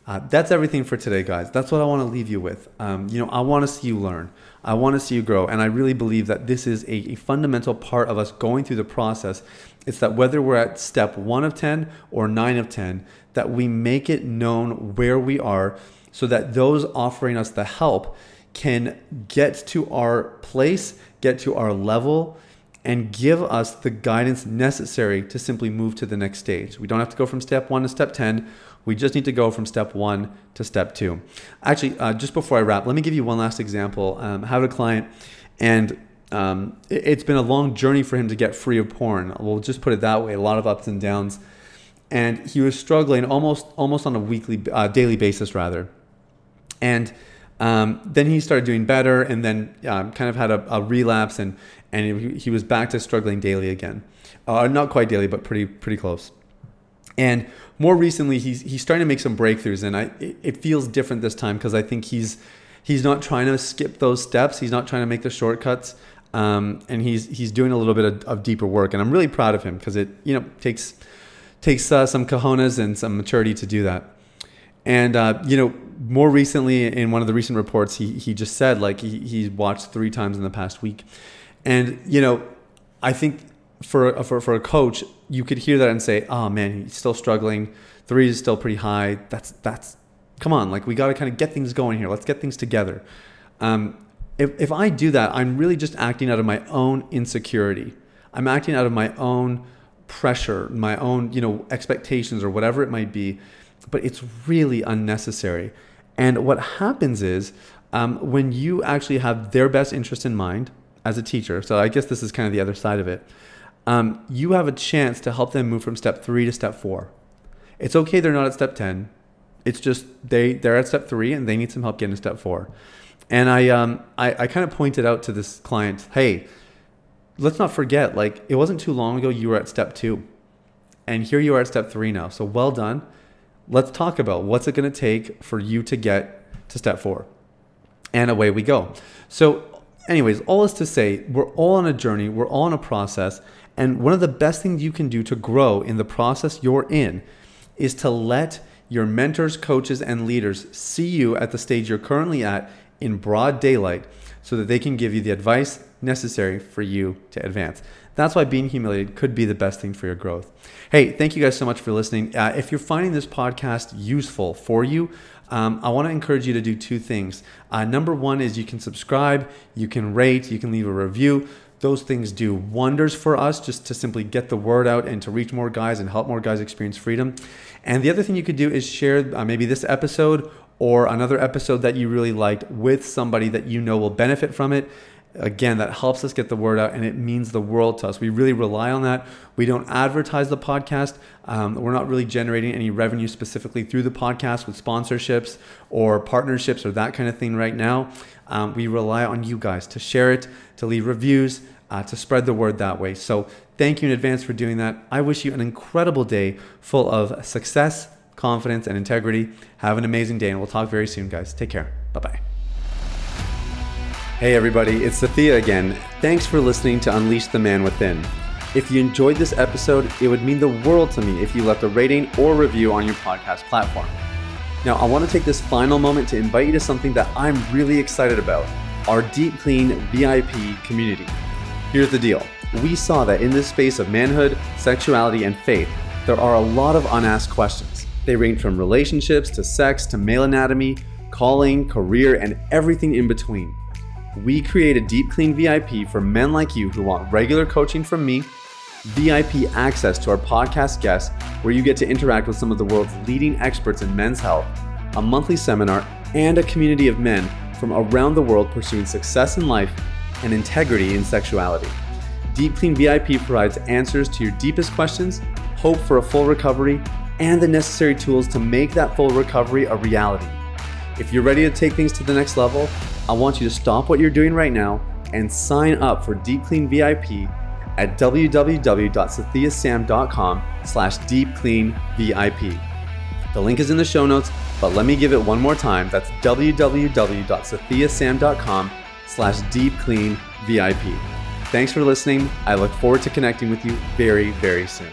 Uh, 0.06 0.18
that's 0.28 0.50
everything 0.50 0.82
for 0.82 0.96
today, 0.96 1.22
guys. 1.22 1.50
That's 1.52 1.70
what 1.70 1.80
I 1.80 1.84
want 1.84 2.00
to 2.00 2.12
leave 2.12 2.28
you 2.28 2.40
with. 2.40 2.68
Um, 2.80 3.08
you 3.08 3.24
know, 3.24 3.30
I 3.30 3.42
want 3.42 3.62
to 3.62 3.68
see 3.68 3.86
you 3.86 3.96
learn. 3.96 4.32
I 4.64 4.74
want 4.74 4.94
to 4.96 5.00
see 5.00 5.14
you 5.14 5.22
grow. 5.22 5.46
And 5.46 5.62
I 5.62 5.66
really 5.66 5.92
believe 5.92 6.26
that 6.26 6.46
this 6.46 6.66
is 6.66 6.82
a, 6.84 7.12
a, 7.12 7.14
fundamental 7.14 7.74
part 7.74 8.08
of 8.08 8.18
us 8.18 8.32
going 8.32 8.64
through 8.64 8.76
the 8.76 8.84
process. 8.84 9.42
It's 9.86 10.00
that 10.00 10.14
whether 10.14 10.42
we're 10.42 10.56
at 10.56 10.80
step 10.80 11.16
one 11.16 11.44
of 11.44 11.54
10 11.54 11.88
or 12.10 12.26
nine 12.26 12.56
of 12.56 12.68
10, 12.68 13.06
that 13.34 13.50
we 13.50 13.68
make 13.68 14.10
it 14.10 14.24
known 14.24 14.96
where 14.96 15.18
we 15.18 15.38
are 15.38 15.78
so 16.10 16.26
that 16.26 16.54
those 16.54 16.84
offering 16.86 17.36
us 17.36 17.50
the 17.50 17.64
help 17.64 18.16
can 18.52 18.98
get 19.28 19.64
to 19.68 19.88
our 19.90 20.24
place, 20.42 20.98
get 21.20 21.38
to 21.40 21.54
our 21.54 21.72
level, 21.72 22.36
and 22.84 23.12
give 23.12 23.42
us 23.42 23.74
the 23.74 23.90
guidance 23.90 24.46
necessary 24.46 25.22
to 25.22 25.38
simply 25.38 25.68
move 25.68 25.94
to 25.96 26.06
the 26.06 26.16
next 26.16 26.38
stage. 26.38 26.78
We 26.78 26.86
don't 26.86 26.98
have 26.98 27.10
to 27.10 27.16
go 27.16 27.26
from 27.26 27.40
step 27.40 27.68
one 27.68 27.82
to 27.82 27.88
step 27.88 28.12
10. 28.12 28.48
We 28.84 28.94
just 28.94 29.14
need 29.14 29.26
to 29.26 29.32
go 29.32 29.50
from 29.50 29.66
step 29.66 29.94
one 29.94 30.32
to 30.54 30.64
step 30.64 30.94
two. 30.94 31.20
Actually, 31.62 31.98
uh, 31.98 32.14
just 32.14 32.32
before 32.32 32.58
I 32.58 32.62
wrap, 32.62 32.86
let 32.86 32.96
me 32.96 33.02
give 33.02 33.12
you 33.12 33.24
one 33.24 33.36
last 33.36 33.60
example. 33.60 34.16
Um, 34.18 34.44
I 34.44 34.56
a 34.56 34.68
client, 34.68 35.08
and 35.58 35.98
um, 36.32 36.78
it, 36.88 37.06
it's 37.06 37.24
been 37.24 37.36
a 37.36 37.42
long 37.42 37.74
journey 37.74 38.02
for 38.02 38.16
him 38.16 38.28
to 38.28 38.34
get 38.34 38.54
free 38.54 38.78
of 38.78 38.88
porn. 38.88 39.36
We'll 39.38 39.58
just 39.60 39.82
put 39.82 39.92
it 39.92 40.00
that 40.00 40.24
way. 40.24 40.32
A 40.32 40.40
lot 40.40 40.58
of 40.58 40.66
ups 40.66 40.86
and 40.86 40.98
downs, 40.98 41.38
and 42.10 42.48
he 42.48 42.62
was 42.62 42.78
struggling 42.78 43.26
almost 43.26 43.66
almost 43.76 44.06
on 44.06 44.16
a 44.16 44.20
weekly, 44.20 44.60
uh, 44.72 44.88
daily 44.88 45.16
basis 45.16 45.54
rather, 45.54 45.88
and. 46.80 47.12
Um, 47.60 48.00
then 48.06 48.24
he 48.24 48.40
started 48.40 48.64
doing 48.64 48.86
better, 48.86 49.20
and 49.20 49.44
then 49.44 49.74
um, 49.86 50.12
kind 50.12 50.30
of 50.30 50.36
had 50.36 50.50
a, 50.50 50.76
a 50.76 50.80
relapse, 50.80 51.38
and 51.38 51.58
and 51.92 52.40
he 52.40 52.50
was 52.50 52.62
back 52.62 52.90
to 52.90 53.00
struggling 53.00 53.40
daily 53.40 53.70
again. 53.70 54.02
Uh, 54.46 54.66
not 54.68 54.90
quite 54.90 55.08
daily, 55.08 55.26
but 55.26 55.44
pretty 55.44 55.66
pretty 55.66 55.96
close. 55.96 56.32
And 57.18 57.46
more 57.78 57.96
recently, 57.96 58.38
he's 58.38 58.62
he's 58.62 58.82
starting 58.82 59.04
to 59.04 59.08
make 59.08 59.20
some 59.20 59.36
breakthroughs, 59.36 59.82
and 59.82 59.96
I 59.96 60.10
it, 60.20 60.36
it 60.42 60.56
feels 60.58 60.88
different 60.88 61.22
this 61.22 61.34
time 61.34 61.56
because 61.56 61.74
I 61.74 61.82
think 61.82 62.06
he's 62.06 62.38
he's 62.82 63.04
not 63.04 63.22
trying 63.22 63.46
to 63.46 63.58
skip 63.58 63.98
those 63.98 64.22
steps. 64.22 64.60
He's 64.60 64.70
not 64.70 64.86
trying 64.86 65.02
to 65.02 65.06
make 65.06 65.22
the 65.22 65.30
shortcuts, 65.30 65.94
um, 66.32 66.80
and 66.88 67.02
he's 67.02 67.26
he's 67.26 67.52
doing 67.52 67.72
a 67.72 67.76
little 67.76 67.94
bit 67.94 68.04
of, 68.04 68.24
of 68.24 68.42
deeper 68.42 68.66
work. 68.66 68.94
And 68.94 69.02
I'm 69.02 69.10
really 69.10 69.28
proud 69.28 69.54
of 69.54 69.62
him 69.62 69.78
because 69.78 69.96
it 69.96 70.08
you 70.24 70.34
know 70.34 70.44
takes 70.60 70.94
takes 71.60 71.90
uh, 71.92 72.06
some 72.06 72.26
cojones 72.26 72.78
and 72.78 72.98
some 72.98 73.16
maturity 73.16 73.54
to 73.54 73.66
do 73.66 73.82
that. 73.82 74.04
And 74.84 75.14
uh, 75.16 75.42
you 75.46 75.56
know, 75.56 75.74
more 76.08 76.30
recently 76.30 76.86
in 76.86 77.10
one 77.10 77.20
of 77.20 77.26
the 77.26 77.34
recent 77.34 77.56
reports, 77.56 77.96
he 77.96 78.12
he 78.18 78.34
just 78.34 78.56
said 78.56 78.80
like 78.80 79.00
he 79.00 79.18
he 79.20 79.48
watched 79.48 79.92
three 79.92 80.10
times 80.10 80.36
in 80.36 80.42
the 80.42 80.50
past 80.50 80.82
week, 80.82 81.04
and 81.64 82.00
you 82.06 82.20
know, 82.20 82.42
I 83.02 83.12
think 83.12 83.40
for 83.82 84.10
a, 84.10 84.24
for 84.24 84.40
for 84.40 84.54
a 84.54 84.60
coach, 84.60 85.04
you 85.28 85.44
could 85.44 85.58
hear 85.58 85.78
that 85.78 85.88
and 85.88 86.02
say, 86.02 86.26
"Oh 86.28 86.48
man, 86.48 86.82
he's 86.82 86.94
still 86.94 87.14
struggling. 87.14 87.72
Three 88.06 88.28
is 88.28 88.38
still 88.38 88.56
pretty 88.56 88.76
high. 88.76 89.18
That's 89.28 89.52
that's 89.62 89.96
come 90.38 90.52
on, 90.52 90.70
like 90.70 90.86
we 90.86 90.94
got 90.94 91.08
to 91.08 91.14
kind 91.14 91.30
of 91.30 91.36
get 91.38 91.52
things 91.52 91.72
going 91.72 91.98
here. 91.98 92.08
Let's 92.08 92.24
get 92.24 92.40
things 92.40 92.56
together." 92.56 93.02
Um, 93.60 93.96
if 94.38 94.58
if 94.60 94.72
I 94.72 94.88
do 94.88 95.10
that, 95.10 95.34
I'm 95.34 95.56
really 95.56 95.76
just 95.76 95.94
acting 95.96 96.30
out 96.30 96.38
of 96.38 96.46
my 96.46 96.64
own 96.66 97.06
insecurity. 97.10 97.94
I'm 98.32 98.48
acting 98.48 98.74
out 98.74 98.86
of 98.86 98.92
my 98.92 99.14
own 99.16 99.64
pressure, 100.06 100.68
my 100.70 100.96
own 100.96 101.32
you 101.32 101.40
know 101.40 101.66
expectations 101.70 102.42
or 102.42 102.50
whatever 102.50 102.82
it 102.82 102.90
might 102.90 103.12
be. 103.12 103.38
But 103.90 104.04
it's 104.04 104.22
really 104.46 104.82
unnecessary. 104.82 105.72
And 106.16 106.44
what 106.44 106.58
happens 106.78 107.22
is 107.22 107.52
um, 107.94 108.18
when 108.30 108.52
you 108.52 108.82
actually 108.82 109.18
have 109.18 109.52
their 109.52 109.70
best 109.70 109.92
interest 109.92 110.26
in 110.26 110.34
mind 110.34 110.70
as 111.04 111.18
a 111.18 111.22
teacher, 111.22 111.62
so 111.62 111.78
I 111.78 111.88
guess 111.88 112.06
this 112.06 112.22
is 112.22 112.32
kind 112.32 112.46
of 112.46 112.52
the 112.52 112.60
other 112.60 112.74
side 112.74 112.98
of 112.98 113.08
it, 113.08 113.26
um, 113.86 114.24
you 114.28 114.52
have 114.52 114.68
a 114.68 114.72
chance 114.72 115.20
to 115.20 115.32
help 115.32 115.52
them 115.52 115.68
move 115.68 115.82
from 115.82 115.96
step 115.96 116.22
three 116.22 116.44
to 116.44 116.52
step 116.52 116.74
four. 116.74 117.10
It's 117.78 117.96
okay 117.96 118.20
they're 118.20 118.32
not 118.32 118.46
at 118.46 118.54
step 118.54 118.74
10. 118.74 119.08
It's 119.64 119.80
just 119.80 120.06
they, 120.22 120.52
they're 120.52 120.76
at 120.76 120.88
step 120.88 121.08
three 121.08 121.32
and 121.32 121.48
they 121.48 121.56
need 121.56 121.72
some 121.72 121.82
help 121.82 121.98
getting 121.98 122.12
to 122.12 122.16
step 122.16 122.38
four. 122.38 122.70
And 123.30 123.48
I, 123.48 123.68
um, 123.68 124.02
I, 124.18 124.34
I 124.34 124.46
kind 124.46 124.64
of 124.64 124.76
pointed 124.76 125.06
out 125.06 125.22
to 125.24 125.32
this 125.32 125.58
client, 125.60 126.08
hey, 126.12 126.46
let's 127.38 127.58
not 127.58 127.70
forget, 127.70 128.14
like, 128.16 128.44
it 128.48 128.56
wasn't 128.56 128.80
too 128.80 128.92
long 128.92 129.18
ago 129.18 129.28
you 129.28 129.48
were 129.48 129.56
at 129.56 129.68
step 129.68 129.94
two. 129.94 130.22
And 131.06 131.24
here 131.24 131.40
you 131.40 131.54
are 131.54 131.60
at 131.60 131.68
step 131.68 131.90
three 131.90 132.12
now. 132.12 132.28
So 132.28 132.44
well 132.44 132.70
done. 132.70 133.02
Let's 133.68 133.90
talk 133.90 134.18
about 134.18 134.44
what's 134.44 134.66
it 134.68 134.74
going 134.74 134.90
to 134.90 134.96
take 134.96 135.42
for 135.42 135.58
you 135.58 135.82
to 135.84 135.96
get 135.96 136.68
to 136.68 136.78
step 136.78 136.98
four. 136.98 137.26
And 138.12 138.30
away 138.30 138.50
we 138.50 138.62
go. 138.62 138.92
So 139.28 139.69
anyways, 140.08 140.40
all 140.42 140.64
is 140.64 140.72
to 140.74 140.86
say, 140.86 141.24
we're 141.28 141.50
all 141.50 141.76
on 141.76 141.86
a 141.86 141.92
journey, 141.92 142.28
we're 142.28 142.48
all 142.48 142.64
on 142.64 142.72
a 142.72 142.78
process, 142.78 143.40
and 143.76 144.00
one 144.00 144.12
of 144.12 144.20
the 144.20 144.28
best 144.28 144.62
things 144.62 144.82
you 144.82 144.92
can 144.92 145.08
do 145.08 145.22
to 145.22 145.36
grow 145.36 145.80
in 145.80 145.96
the 145.96 146.04
process 146.04 146.62
you're 146.62 146.86
in 146.90 147.22
is 147.76 147.94
to 147.94 148.10
let 148.10 148.60
your 148.88 149.06
mentors, 149.06 149.56
coaches, 149.56 150.02
and 150.02 150.26
leaders 150.26 150.66
see 150.76 151.06
you 151.06 151.36
at 151.36 151.52
the 151.52 151.58
stage 151.58 151.88
you're 151.88 151.98
currently 151.98 152.44
at 152.44 152.70
in 153.00 153.16
broad 153.16 153.60
daylight 153.60 154.04
so 154.42 154.56
that 154.56 154.68
they 154.68 154.78
can 154.78 154.96
give 154.96 155.14
you 155.14 155.20
the 155.20 155.30
advice 155.30 155.84
necessary 156.02 156.58
for 156.58 156.82
you 156.82 157.16
to 157.30 157.44
advance. 157.44 157.82
That's 158.16 158.34
why 158.34 158.44
being 158.44 158.68
humiliated 158.68 159.14
could 159.14 159.34
be 159.34 159.44
the 159.44 159.54
best 159.54 159.80
thing 159.80 159.94
for 159.94 160.06
your 160.06 160.14
growth. 160.14 160.50
Hey, 160.90 161.12
thank 161.12 161.36
you 161.36 161.42
guys 161.42 161.56
so 161.56 161.64
much 161.64 161.80
for 161.80 161.92
listening. 161.92 162.36
Uh, 162.36 162.52
if 162.56 162.70
you're 162.72 162.78
finding 162.78 163.12
this 163.12 163.26
podcast 163.26 163.92
useful 163.96 164.52
for 164.52 164.82
you, 164.82 165.10
um, 165.50 165.80
I 165.82 165.90
want 165.90 166.06
to 166.06 166.10
encourage 166.10 166.46
you 166.46 166.52
to 166.54 166.60
do 166.60 166.74
two 166.76 166.98
things. 166.98 167.42
Uh, 167.70 167.84
number 167.84 168.14
one 168.14 168.40
is 168.40 168.56
you 168.56 168.64
can 168.64 168.80
subscribe, 168.80 169.48
you 169.74 169.88
can 169.88 170.14
rate, 170.14 170.50
you 170.50 170.58
can 170.58 170.70
leave 170.70 170.86
a 170.86 170.92
review. 170.92 171.48
Those 171.80 172.02
things 172.02 172.30
do 172.30 172.54
wonders 172.54 173.14
for 173.14 173.36
us 173.36 173.58
just 173.58 173.86
to 173.86 173.94
simply 173.94 174.22
get 174.22 174.50
the 174.50 174.56
word 174.56 174.86
out 174.86 175.08
and 175.08 175.22
to 175.22 175.30
reach 175.30 175.52
more 175.52 175.70
guys 175.70 175.98
and 175.98 176.10
help 176.10 176.28
more 176.28 176.40
guys 176.40 176.60
experience 176.60 176.96
freedom. 176.96 177.34
And 177.84 178.02
the 178.02 178.10
other 178.10 178.22
thing 178.22 178.36
you 178.36 178.42
could 178.42 178.56
do 178.56 178.70
is 178.70 178.86
share 178.86 179.34
uh, 179.34 179.44
maybe 179.44 179.64
this 179.64 179.84
episode 179.84 180.50
or 180.78 181.06
another 181.06 181.40
episode 181.40 181.78
that 181.78 181.96
you 181.96 182.08
really 182.08 182.32
liked 182.32 182.70
with 182.70 183.06
somebody 183.06 183.48
that 183.48 183.66
you 183.66 183.80
know 183.80 183.96
will 183.98 184.10
benefit 184.10 184.54
from 184.54 184.72
it 184.72 184.90
again 185.34 185.78
that 185.78 185.94
helps 185.94 186.24
us 186.24 186.32
get 186.32 186.48
the 186.48 186.56
word 186.56 186.78
out 186.78 186.92
and 186.92 187.04
it 187.04 187.14
means 187.14 187.52
the 187.52 187.60
world 187.60 187.98
to 187.98 188.08
us. 188.08 188.20
We 188.20 188.28
really 188.28 188.52
rely 188.52 188.90
on 188.90 189.02
that. 189.02 189.26
We 189.56 189.66
don't 189.66 189.88
advertise 189.88 190.48
the 190.48 190.56
podcast. 190.56 191.18
Um, 191.44 191.74
we're 191.76 191.92
not 191.92 192.08
really 192.08 192.24
generating 192.24 192.74
any 192.74 192.90
revenue 192.90 193.28
specifically 193.28 193.84
through 193.84 194.02
the 194.02 194.10
podcast 194.10 194.66
with 194.66 194.82
sponsorships 194.82 195.58
or 195.88 196.20
partnerships 196.20 196.84
or 196.84 196.90
that 196.92 197.14
kind 197.14 197.28
of 197.28 197.38
thing 197.38 197.54
right 197.56 197.74
now. 197.74 198.10
Um, 198.48 198.74
we 198.74 198.86
rely 198.88 199.24
on 199.24 199.44
you 199.44 199.56
guys 199.58 199.86
to 199.88 199.98
share 199.98 200.32
it 200.32 200.48
to 200.76 200.86
leave 200.86 201.06
reviews 201.06 201.60
uh, 201.90 202.02
to 202.04 202.16
spread 202.16 202.46
the 202.46 202.54
word 202.54 202.78
that 202.78 203.00
way. 203.00 203.14
So 203.14 203.46
thank 203.76 204.02
you 204.02 204.08
in 204.08 204.14
advance 204.14 204.42
for 204.42 204.52
doing 204.52 204.76
that. 204.78 204.96
I 205.10 205.20
wish 205.20 205.44
you 205.44 205.52
an 205.52 205.60
incredible 205.60 206.24
day 206.24 206.58
full 206.80 207.10
of 207.10 207.44
success 207.44 208.08
confidence 208.36 208.86
and 208.86 208.96
integrity. 208.96 209.50
Have 209.78 209.98
an 209.98 210.04
amazing 210.04 210.38
day 210.38 210.48
and 210.50 210.58
we'll 210.58 210.66
talk 210.66 210.88
very 210.88 211.06
soon 211.06 211.28
guys. 211.28 211.52
Take 211.52 211.70
care. 211.70 211.92
Bye 212.14 212.20
bye. 212.20 212.49
Hey, 214.40 214.54
everybody, 214.54 215.04
it's 215.04 215.20
Sathya 215.20 215.58
again. 215.58 215.94
Thanks 216.22 216.46
for 216.46 216.62
listening 216.62 216.98
to 217.00 217.14
Unleash 217.14 217.48
the 217.48 217.58
Man 217.58 217.82
Within. 217.82 218.24
If 218.74 218.90
you 218.90 218.98
enjoyed 218.98 219.36
this 219.36 219.52
episode, 219.52 220.10
it 220.22 220.28
would 220.28 220.42
mean 220.42 220.58
the 220.58 220.80
world 220.88 221.10
to 221.10 221.20
me 221.20 221.42
if 221.42 221.54
you 221.54 221.62
left 221.62 221.82
a 221.82 221.88
rating 221.88 222.26
or 222.38 222.54
review 222.54 222.90
on 222.90 223.04
your 223.04 223.16
podcast 223.16 223.64
platform. 223.64 224.06
Now, 224.86 224.94
I 224.94 225.04
want 225.04 225.26
to 225.26 225.30
take 225.30 225.44
this 225.44 225.60
final 225.60 225.98
moment 225.98 226.26
to 226.30 226.38
invite 226.38 226.68
you 226.68 226.72
to 226.72 226.80
something 226.80 227.12
that 227.12 227.28
I'm 227.36 227.62
really 227.70 227.98
excited 227.98 228.38
about 228.38 228.64
our 229.06 229.20
Deep 229.20 229.58
Clean 229.58 229.90
VIP 230.10 230.82
community. 230.84 231.26
Here's 231.92 232.10
the 232.10 232.18
deal 232.18 232.42
we 232.82 232.96
saw 232.96 233.26
that 233.26 233.42
in 233.42 233.50
this 233.50 233.68
space 233.68 233.98
of 233.98 234.08
manhood, 234.08 234.56
sexuality, 234.78 235.44
and 235.44 235.54
faith, 235.54 235.90
there 236.24 236.40
are 236.40 236.54
a 236.54 236.60
lot 236.60 236.96
of 236.96 237.04
unasked 237.12 237.52
questions. 237.52 238.06
They 238.24 238.36
range 238.36 238.62
from 238.62 238.78
relationships 238.78 239.50
to 239.50 239.62
sex 239.62 240.06
to 240.06 240.16
male 240.16 240.44
anatomy, 240.44 240.96
calling, 241.30 241.86
career, 241.86 242.36
and 242.36 242.58
everything 242.70 243.16
in 243.16 243.28
between. 243.28 243.76
We 244.36 244.62
create 244.62 244.96
a 244.96 245.00
Deep 245.00 245.28
Clean 245.28 245.52
VIP 245.52 246.08
for 246.08 246.20
men 246.20 246.52
like 246.52 246.76
you 246.76 246.88
who 246.90 247.02
want 247.02 247.32
regular 247.32 247.66
coaching 247.66 248.04
from 248.04 248.24
me, 248.24 248.44
VIP 249.02 249.68
access 249.74 250.18
to 250.18 250.30
our 250.30 250.38
podcast 250.38 251.00
guests, 251.00 251.34
where 251.62 251.74
you 251.74 251.82
get 251.82 251.96
to 251.96 252.08
interact 252.08 252.46
with 252.46 252.56
some 252.56 252.70
of 252.70 252.78
the 252.78 252.84
world's 252.84 253.12
leading 253.26 253.58
experts 253.60 254.02
in 254.02 254.14
men's 254.14 254.38
health, 254.38 254.66
a 255.16 255.22
monthly 255.22 255.56
seminar, 255.56 256.06
and 256.34 256.58
a 256.58 256.62
community 256.62 257.08
of 257.08 257.18
men 257.18 257.48
from 257.74 257.92
around 257.92 258.34
the 258.34 258.42
world 258.42 258.70
pursuing 258.70 259.04
success 259.04 259.56
in 259.56 259.66
life 259.66 259.90
and 260.44 260.52
integrity 260.52 261.16
in 261.16 261.24
sexuality. 261.24 261.88
Deep 262.54 262.76
Clean 262.76 262.94
VIP 262.94 263.40
provides 263.44 263.78
answers 263.88 264.28
to 264.28 264.44
your 264.44 264.52
deepest 264.58 264.92
questions, 264.92 265.40
hope 265.76 265.98
for 265.98 266.18
a 266.18 266.22
full 266.22 266.44
recovery, 266.44 267.02
and 267.40 267.60
the 267.60 267.66
necessary 267.66 268.14
tools 268.14 268.46
to 268.46 268.60
make 268.60 268.92
that 268.92 269.16
full 269.16 269.30
recovery 269.30 269.86
a 269.86 269.96
reality. 269.96 270.46
If 271.18 271.32
you're 271.32 271.42
ready 271.42 271.68
to 271.68 271.70
take 271.70 271.94
things 271.94 272.12
to 272.12 272.22
the 272.22 272.34
next 272.34 272.56
level, 272.56 272.88
I 273.28 273.32
want 273.32 273.60
you 273.60 273.68
to 273.68 273.74
stop 273.74 274.08
what 274.08 274.20
you're 274.20 274.30
doing 274.30 274.54
right 274.54 274.72
now 274.72 275.00
and 275.32 275.50
sign 275.50 276.00
up 276.02 276.24
for 276.24 276.34
Deep 276.34 276.62
Clean 276.64 276.88
VIP 276.88 277.48
at 277.98 278.16
www.sathyasam.com 278.18 280.62
slash 280.84 281.18
deepcleanvip. 281.18 282.86
The 283.52 283.60
link 283.60 283.80
is 283.80 283.90
in 283.90 283.96
the 283.96 284.04
show 284.04 284.26
notes, 284.26 284.52
but 284.80 284.94
let 284.94 285.06
me 285.06 285.16
give 285.16 285.32
it 285.32 285.42
one 285.42 285.60
more 285.60 285.74
time. 285.74 286.08
That's 286.10 286.30
www.sathyasam.com 286.30 288.90
slash 289.26 289.58
deepcleanvip. 289.60 291.18
Thanks 291.66 291.92
for 291.92 292.02
listening. 292.02 292.48
I 292.66 292.74
look 292.74 292.92
forward 292.92 293.22
to 293.22 293.30
connecting 293.30 293.70
with 293.70 293.84
you 293.84 293.92
very, 294.16 294.50
very 294.52 294.86
soon. 294.86 295.12